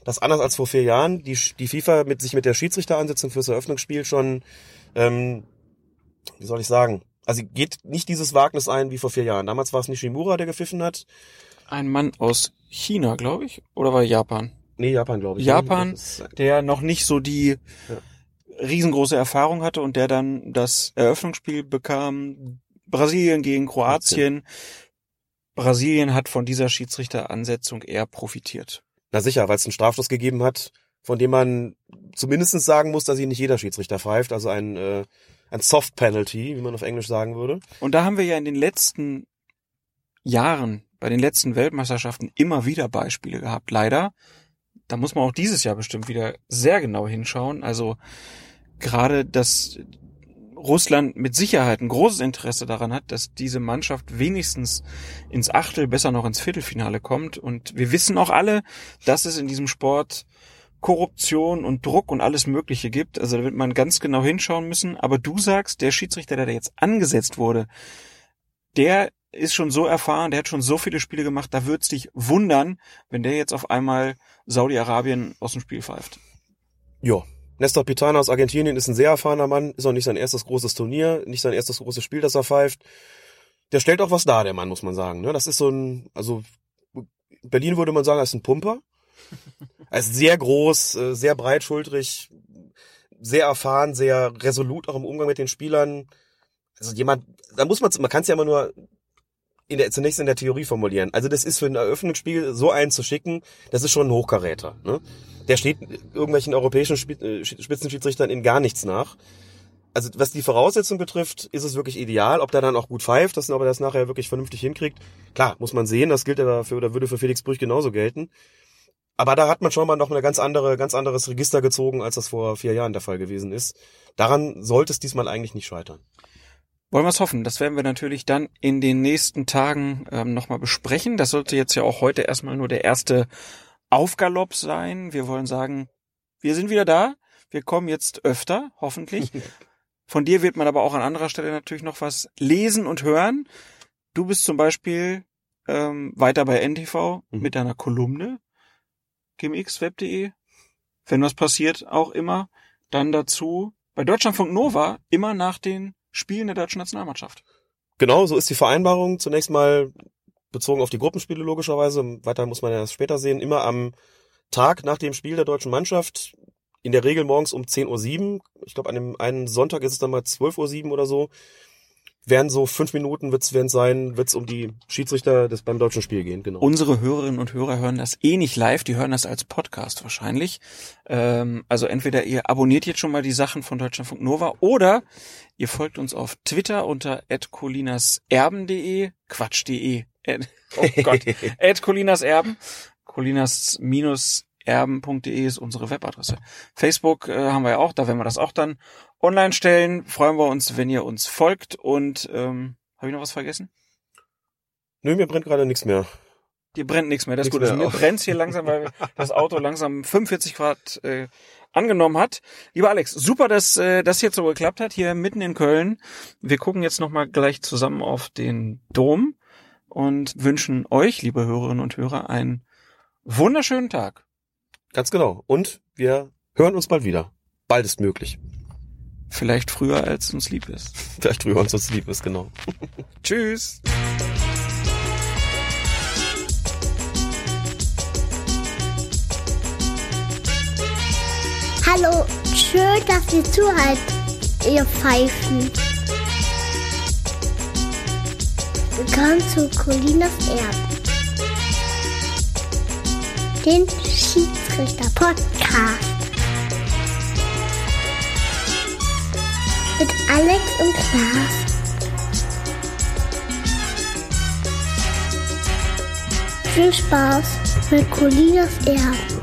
dass 0.05 0.19
anders 0.19 0.39
als 0.39 0.55
vor 0.55 0.67
vier 0.67 0.83
Jahren 0.83 1.23
die, 1.23 1.37
die 1.59 1.67
FIFA 1.67 2.03
mit 2.05 2.21
sich 2.21 2.33
mit 2.33 2.45
der 2.45 2.53
Schiedsrichteransetzung 2.53 3.29
fürs 3.31 3.47
Eröffnungsspiel 3.47 4.05
schon, 4.05 4.43
ähm, 4.95 5.43
wie 6.37 6.45
soll 6.45 6.59
ich 6.61 6.67
sagen, 6.67 7.01
also 7.25 7.43
geht 7.43 7.77
nicht 7.83 8.09
dieses 8.09 8.33
Wagnis 8.33 8.67
ein 8.67 8.91
wie 8.91 8.97
vor 8.97 9.09
vier 9.09 9.23
Jahren. 9.23 9.45
Damals 9.45 9.71
war 9.73 9.79
es 9.81 9.87
Nishimura, 9.87 10.37
der 10.37 10.45
gepfiffen 10.47 10.81
hat. 10.81 11.05
Ein 11.67 11.87
Mann 11.89 12.11
aus 12.17 12.53
China, 12.69 13.15
glaube 13.15 13.45
ich, 13.45 13.61
oder 13.75 13.93
war 13.93 14.01
Japan? 14.03 14.51
Nee, 14.77 14.91
Japan, 14.91 15.19
glaube 15.19 15.39
ich. 15.39 15.45
Japan, 15.45 15.91
Das 15.91 16.19
ist- 16.21 16.37
der 16.37 16.61
noch 16.61 16.81
nicht 16.81 17.05
so 17.05 17.19
die 17.19 17.57
riesengroße 18.61 19.15
Erfahrung 19.15 19.61
hatte 19.61 19.81
und 19.81 19.95
der 19.95 20.07
dann 20.07 20.51
das 20.53 20.91
Eröffnungsspiel 20.95 21.63
bekam. 21.63 22.59
Brasilien 22.87 23.41
gegen 23.43 23.67
Kroatien. 23.67 24.43
Brasilien 25.55 26.13
hat 26.13 26.29
von 26.29 26.45
dieser 26.45 26.69
Schiedsrichteransetzung 26.69 27.81
eher 27.83 28.05
profitiert. 28.05 28.81
Na 29.11 29.21
sicher, 29.21 29.47
weil 29.47 29.55
es 29.55 29.65
einen 29.65 29.71
Strafstoß 29.71 30.09
gegeben 30.09 30.43
hat, 30.43 30.71
von 31.01 31.17
dem 31.17 31.31
man 31.31 31.75
zumindest 32.15 32.59
sagen 32.59 32.91
muss, 32.91 33.03
dass 33.03 33.19
ihn 33.19 33.29
nicht 33.29 33.39
jeder 33.39 33.57
Schiedsrichter 33.57 33.99
pfeift. 33.99 34.33
Also 34.33 34.49
ein, 34.49 34.75
äh, 34.75 35.05
ein 35.49 35.61
Soft 35.61 35.95
Penalty, 35.95 36.55
wie 36.55 36.61
man 36.61 36.73
auf 36.73 36.81
Englisch 36.81 37.07
sagen 37.07 37.35
würde. 37.35 37.59
Und 37.79 37.93
da 37.93 38.03
haben 38.03 38.17
wir 38.17 38.25
ja 38.25 38.37
in 38.37 38.45
den 38.45 38.55
letzten 38.55 39.25
Jahren, 40.23 40.83
bei 40.99 41.09
den 41.09 41.19
letzten 41.19 41.55
Weltmeisterschaften 41.55 42.31
immer 42.35 42.65
wieder 42.65 42.89
Beispiele 42.89 43.39
gehabt. 43.39 43.71
Leider, 43.71 44.13
da 44.87 44.97
muss 44.97 45.15
man 45.15 45.23
auch 45.23 45.31
dieses 45.31 45.63
Jahr 45.63 45.75
bestimmt 45.75 46.07
wieder 46.07 46.35
sehr 46.47 46.81
genau 46.81 47.07
hinschauen. 47.07 47.63
Also 47.63 47.95
gerade, 48.79 49.25
dass 49.25 49.79
Russland 50.59 51.15
mit 51.15 51.35
Sicherheit 51.35 51.81
ein 51.81 51.87
großes 51.87 52.19
Interesse 52.19 52.65
daran 52.65 52.93
hat, 52.93 53.05
dass 53.07 53.33
diese 53.33 53.59
Mannschaft 53.59 54.19
wenigstens 54.19 54.83
ins 55.29 55.49
Achtel, 55.49 55.87
besser 55.87 56.11
noch 56.11 56.25
ins 56.25 56.41
Viertelfinale 56.41 56.99
kommt. 56.99 57.37
Und 57.37 57.75
wir 57.75 57.91
wissen 57.91 58.17
auch 58.17 58.29
alle, 58.29 58.61
dass 59.05 59.25
es 59.25 59.37
in 59.37 59.47
diesem 59.47 59.67
Sport 59.67 60.25
Korruption 60.81 61.65
und 61.65 61.85
Druck 61.85 62.11
und 62.11 62.21
alles 62.21 62.47
Mögliche 62.47 62.89
gibt. 62.89 63.19
Also 63.19 63.37
da 63.37 63.43
wird 63.43 63.55
man 63.55 63.73
ganz 63.73 63.99
genau 63.99 64.23
hinschauen 64.23 64.67
müssen. 64.67 64.97
Aber 64.97 65.17
du 65.17 65.37
sagst, 65.37 65.81
der 65.81 65.91
Schiedsrichter, 65.91 66.35
der 66.35 66.45
da 66.45 66.51
jetzt 66.51 66.73
angesetzt 66.75 67.37
wurde, 67.37 67.67
der 68.77 69.09
ist 69.31 69.53
schon 69.53 69.71
so 69.71 69.85
erfahren, 69.85 70.31
der 70.31 70.39
hat 70.39 70.47
schon 70.47 70.61
so 70.61 70.77
viele 70.77 70.99
Spiele 70.99 71.23
gemacht, 71.23 71.53
da 71.53 71.65
würd's 71.65 71.87
dich 71.87 72.09
wundern, 72.13 72.79
wenn 73.09 73.23
der 73.23 73.37
jetzt 73.37 73.53
auf 73.53 73.69
einmal 73.69 74.15
Saudi-Arabien 74.45 75.35
aus 75.39 75.51
dem 75.53 75.61
Spiel 75.61 75.81
pfeift. 75.81 76.19
Ja. 77.01 77.23
Nestor 77.59 77.83
Pitana 77.83 78.19
aus 78.19 78.29
Argentinien 78.29 78.75
ist 78.77 78.87
ein 78.87 78.95
sehr 78.95 79.09
erfahrener 79.09 79.47
Mann, 79.47 79.73
ist 79.75 79.85
auch 79.85 79.91
nicht 79.91 80.05
sein 80.05 80.15
erstes 80.15 80.45
großes 80.45 80.73
Turnier, 80.73 81.23
nicht 81.25 81.41
sein 81.41 81.53
erstes 81.53 81.79
großes 81.79 82.03
Spiel, 82.03 82.21
das 82.21 82.35
er 82.35 82.43
pfeift. 82.43 82.81
Der 83.71 83.79
stellt 83.79 84.01
auch 84.01 84.11
was 84.11 84.23
dar, 84.23 84.43
der 84.43 84.53
Mann, 84.53 84.69
muss 84.69 84.81
man 84.81 84.95
sagen. 84.95 85.21
Ne? 85.21 85.33
Das 85.33 85.45
ist 85.45 85.57
so 85.57 85.69
ein, 85.69 86.09
also 86.13 86.43
in 86.93 87.49
Berlin 87.49 87.77
würde 87.77 87.91
man 87.91 88.03
sagen, 88.03 88.19
er 88.19 88.23
ist 88.23 88.33
ein 88.33 88.43
Pumper. 88.43 88.79
Er 89.91 89.99
ist 90.01 90.13
sehr 90.13 90.37
groß, 90.37 90.95
äh, 90.95 91.15
sehr 91.15 91.33
breitschultrig, 91.33 92.29
sehr 93.19 93.45
erfahren, 93.45 93.95
sehr 93.95 94.31
resolut 94.39 94.87
auch 94.87 94.95
im 94.95 95.03
Umgang 95.03 95.25
mit 95.25 95.39
den 95.39 95.47
Spielern. 95.47 96.05
Also 96.79 96.93
jemand, 96.93 97.25
da 97.55 97.65
muss 97.65 97.81
man, 97.81 97.89
man 97.99 98.09
kann 98.09 98.21
es 98.21 98.27
ja 98.27 98.35
immer 98.35 98.45
nur 98.45 98.71
in 99.69 99.77
der, 99.77 99.91
zunächst 99.91 100.19
in 100.19 100.25
der 100.25 100.35
Theorie 100.35 100.65
formulieren. 100.65 101.11
Also 101.13 101.29
das 101.29 101.45
ist 101.45 101.59
für 101.59 101.67
ein 101.67 101.75
Eröffnungsspiel 101.75 102.53
so 102.53 102.71
einen 102.71 102.91
zu 102.91 103.03
schicken, 103.03 103.41
das 103.71 103.83
ist 103.83 103.91
schon 103.91 104.07
ein 104.07 104.11
Hochkaräter. 104.11 104.75
Ne? 104.83 104.99
Der 105.47 105.57
steht 105.57 105.77
irgendwelchen 106.13 106.53
europäischen 106.53 106.95
äh, 107.21 107.45
Spitzenschiedsrichtern 107.45 108.29
in 108.29 108.43
gar 108.43 108.59
nichts 108.59 108.83
nach. 108.83 109.15
Also 109.93 110.09
was 110.15 110.31
die 110.31 110.41
Voraussetzung 110.41 110.97
betrifft, 110.97 111.45
ist 111.45 111.63
es 111.63 111.75
wirklich 111.75 111.99
ideal. 111.99 112.41
Ob 112.41 112.51
der 112.51 112.61
dann 112.61 112.75
auch 112.75 112.89
gut 112.89 113.03
pfeift, 113.03 113.37
dass, 113.37 113.49
ob 113.49 113.61
er 113.61 113.65
das 113.65 113.79
nachher 113.79 114.07
wirklich 114.07 114.27
vernünftig 114.27 114.59
hinkriegt, 114.59 114.97
klar, 115.33 115.55
muss 115.59 115.73
man 115.73 115.85
sehen. 115.85 116.09
Das 116.09 116.25
gilt 116.25 116.39
aber 116.39 116.63
für, 116.63 116.75
oder 116.75 116.93
würde 116.93 117.07
für 117.07 117.17
Felix 117.17 117.41
Brüch 117.43 117.59
genauso 117.59 117.91
gelten. 117.91 118.29
Aber 119.17 119.35
da 119.35 119.47
hat 119.47 119.61
man 119.61 119.71
schon 119.71 119.85
mal 119.85 119.97
noch 119.97 120.11
eine 120.11 120.21
ganz 120.21 120.39
andere, 120.39 120.77
ganz 120.77 120.93
anderes 120.95 121.27
Register 121.27 121.61
gezogen, 121.61 122.01
als 122.01 122.15
das 122.15 122.29
vor 122.29 122.55
vier 122.55 122.73
Jahren 122.73 122.93
der 122.93 123.01
Fall 123.01 123.17
gewesen 123.17 123.51
ist. 123.51 123.75
Daran 124.15 124.63
sollte 124.63 124.93
es 124.93 124.99
diesmal 124.99 125.27
eigentlich 125.27 125.55
nicht 125.55 125.67
scheitern. 125.67 125.99
Wollen 126.91 127.05
wir 127.05 127.09
es 127.09 127.19
hoffen. 127.19 127.43
Das 127.43 127.59
werden 127.59 127.75
wir 127.75 127.83
natürlich 127.83 128.25
dann 128.25 128.49
in 128.61 128.81
den 128.81 129.01
nächsten 129.01 129.45
Tagen 129.45 130.05
ähm, 130.11 130.33
nochmal 130.33 130.59
besprechen. 130.59 131.17
Das 131.17 131.29
sollte 131.29 131.55
jetzt 131.55 131.75
ja 131.75 131.83
auch 131.83 132.01
heute 132.01 132.23
erstmal 132.23 132.57
nur 132.57 132.67
der 132.67 132.83
erste 132.83 133.27
Aufgalopp 133.89 134.55
sein. 134.55 135.13
Wir 135.13 135.27
wollen 135.27 135.45
sagen, 135.45 135.87
wir 136.39 136.55
sind 136.55 136.69
wieder 136.69 136.85
da. 136.85 137.15
Wir 137.51 137.61
kommen 137.61 137.87
jetzt 137.87 138.25
öfter, 138.25 138.71
hoffentlich. 138.81 139.31
Von 140.07 140.25
dir 140.25 140.41
wird 140.41 140.57
man 140.57 140.67
aber 140.67 140.81
auch 140.81 140.95
an 140.95 141.01
anderer 141.03 141.29
Stelle 141.29 141.51
natürlich 141.51 141.83
noch 141.83 142.01
was 142.01 142.27
lesen 142.39 142.87
und 142.87 143.03
hören. 143.03 143.47
Du 144.15 144.25
bist 144.25 144.43
zum 144.43 144.57
Beispiel 144.57 145.23
ähm, 145.67 146.11
weiter 146.15 146.45
bei 146.45 146.59
NTV 146.67 147.21
Mhm. 147.29 147.39
mit 147.41 147.53
deiner 147.53 147.75
Kolumne 147.75 148.39
gmxweb.de. 149.37 150.31
Wenn 151.05 151.21
was 151.21 151.33
passiert, 151.35 151.87
auch 151.87 152.11
immer. 152.11 152.49
Dann 152.89 153.11
dazu 153.11 153.73
bei 153.93 154.03
Deutschlandfunk 154.03 154.51
Nova 154.51 154.97
immer 155.09 155.33
nach 155.35 155.59
den 155.59 155.93
Spielen 156.11 156.47
der 156.47 156.55
deutschen 156.55 156.79
Nationalmannschaft. 156.79 157.43
Genau, 157.97 158.25
so 158.25 158.37
ist 158.37 158.49
die 158.49 158.55
Vereinbarung. 158.55 159.19
Zunächst 159.19 159.49
mal 159.49 159.91
bezogen 160.51 160.81
auf 160.81 160.89
die 160.89 160.97
Gruppenspiele 160.97 161.43
logischerweise, 161.43 162.19
weiter 162.23 162.45
muss 162.45 162.61
man 162.61 162.71
ja 162.71 162.79
erst 162.79 162.93
später 162.93 163.17
sehen, 163.17 163.39
immer 163.39 163.63
am 163.63 163.93
Tag 164.51 164.83
nach 164.83 164.97
dem 164.97 165.13
Spiel 165.13 165.35
der 165.35 165.45
deutschen 165.45 165.71
Mannschaft, 165.71 166.35
in 166.81 166.91
der 166.91 167.03
Regel 167.03 167.23
morgens 167.23 167.53
um 167.53 167.63
10.07 167.63 168.35
Uhr, 168.35 168.39
ich 168.65 168.73
glaube 168.73 168.89
an 168.89 168.95
dem 168.95 169.19
einen 169.19 169.47
Sonntag 169.47 169.83
ist 169.83 169.93
es 169.93 169.99
dann 169.99 170.11
mal 170.11 170.21
12.07 170.21 170.85
Uhr 170.85 170.91
oder 170.91 171.05
so, 171.05 171.29
werden 172.29 172.49
so 172.49 172.65
fünf 172.65 172.93
Minuten 172.93 173.31
wird's 173.31 173.53
werden 173.53 173.69
sein, 173.69 174.17
wird's 174.17 174.35
um 174.35 174.45
die 174.45 174.73
Schiedsrichter 174.87 175.47
des 175.47 175.61
beim 175.61 175.79
deutschen 175.79 176.01
Spiel 176.01 176.23
gehen, 176.23 176.43
genau. 176.43 176.59
Unsere 176.59 176.99
Hörerinnen 176.99 177.39
und 177.39 177.53
Hörer 177.53 177.79
hören 177.79 177.97
das 177.97 178.17
eh 178.21 178.37
nicht 178.37 178.55
live, 178.55 178.83
die 178.83 178.95
hören 178.95 179.11
das 179.11 179.25
als 179.25 179.43
Podcast 179.43 180.03
wahrscheinlich. 180.03 180.59
Ähm, 181.07 181.63
also 181.69 181.85
entweder 181.85 182.23
ihr 182.23 182.49
abonniert 182.49 182.85
jetzt 182.85 182.99
schon 182.99 183.11
mal 183.11 183.21
die 183.21 183.31
Sachen 183.31 183.63
von 183.63 183.77
Deutschlandfunk 183.77 184.21
Nova 184.21 184.53
oder 184.59 185.03
ihr 185.57 185.67
folgt 185.67 185.97
uns 185.97 186.13
auf 186.13 186.35
Twitter 186.43 186.85
unter 186.85 187.23
@colinaserben.de, 187.51 189.11
quatsch.de. 189.27 190.05
Oh 190.77 191.01
Gott, 191.03 191.21
@colinaserben, 191.81 192.57
colinas 193.03 193.77
minus 193.79 194.45
erben.de 194.69 195.45
ist 195.45 195.57
unsere 195.57 195.89
Webadresse. 195.89 196.37
Facebook 196.75 197.27
äh, 197.27 197.51
haben 197.51 197.63
wir 197.63 197.71
ja 197.71 197.77
auch, 197.77 197.93
da 197.93 198.07
werden 198.07 198.19
wir 198.19 198.23
das 198.23 198.37
auch 198.37 198.51
dann 198.51 198.77
online 199.19 199.53
stellen. 199.53 200.05
Freuen 200.05 200.37
wir 200.37 200.47
uns, 200.47 200.77
wenn 200.77 200.89
ihr 200.89 201.03
uns 201.03 201.27
folgt. 201.27 201.75
Und 201.75 202.29
ähm, 202.31 202.75
habe 202.97 203.07
ich 203.07 203.13
noch 203.13 203.21
was 203.21 203.31
vergessen? 203.31 203.69
Nö, 205.01 205.15
mir 205.15 205.27
brennt 205.27 205.45
gerade 205.45 205.65
nichts 205.65 205.85
mehr. 205.85 206.05
Dir 206.75 206.85
brennt 206.85 207.09
nichts 207.09 207.25
mehr, 207.25 207.35
das 207.35 207.47
ist 207.47 207.51
gut. 207.51 207.63
Also 207.63 207.75
mir 207.75 207.89
brennt's 207.89 208.23
hier 208.23 208.35
langsam, 208.35 208.67
weil 208.67 208.89
das 209.15 209.31
Auto 209.31 209.57
langsam 209.57 210.03
45 210.03 210.53
Grad 210.53 211.03
äh, 211.03 211.27
angenommen 211.71 212.17
hat. 212.17 212.41
Lieber 212.73 212.89
Alex, 212.89 213.11
super, 213.11 213.47
dass 213.47 213.77
äh, 213.77 214.03
das 214.03 214.21
jetzt 214.21 214.35
so 214.35 214.45
geklappt 214.45 214.79
hat, 214.79 214.93
hier 214.93 215.15
mitten 215.15 215.41
in 215.41 215.55
Köln. 215.55 215.97
Wir 216.41 216.57
gucken 216.57 216.83
jetzt 216.83 216.99
nochmal 216.99 217.27
gleich 217.27 217.63
zusammen 217.63 218.03
auf 218.03 218.29
den 218.29 218.81
Dom 218.91 219.35
und 219.87 220.33
wünschen 220.37 220.85
euch, 220.91 221.23
liebe 221.23 221.45
Hörerinnen 221.45 221.81
und 221.81 221.97
Hörer, 221.97 222.29
einen 222.29 222.63
wunderschönen 223.23 223.89
Tag. 223.89 224.25
Ganz 224.93 225.11
genau. 225.11 225.43
Und 225.45 225.81
wir 225.95 226.31
hören 226.55 226.75
uns 226.75 226.87
bald 226.87 227.03
wieder. 227.03 227.31
Bald 227.67 227.85
ist 227.85 227.99
möglich. 227.99 228.39
Vielleicht 229.29 229.69
früher, 229.69 230.03
als 230.03 230.33
uns 230.33 230.49
lieb 230.49 230.67
ist. 230.69 230.97
Vielleicht 231.19 231.43
früher 231.43 231.57
uns 231.57 231.73
uns 231.73 231.91
lieb 231.91 232.07
ist, 232.07 232.23
genau. 232.23 232.51
Tschüss. 233.23 233.81
Hallo, 241.85 242.25
schön, 242.55 243.05
dass 243.07 243.33
ihr 243.33 243.43
zuhört, 243.43 243.97
ihr 244.67 244.85
Pfeifen. 244.85 245.71
Willkommen 248.97 249.41
zu 249.49 249.69
Colinas 249.77 250.49
Erben. 250.49 250.98
Den 253.65 253.85
Schiedsrichter-Podcast. 254.05 255.43
Mit 259.99 260.09
Alex 260.33 260.63
und 260.79 260.93
Klaas. 260.93 261.55
Viel 266.73 266.93
Spaß 266.93 267.45
mit 267.91 268.09
Colinas 268.11 268.69
Erben. 268.85 269.38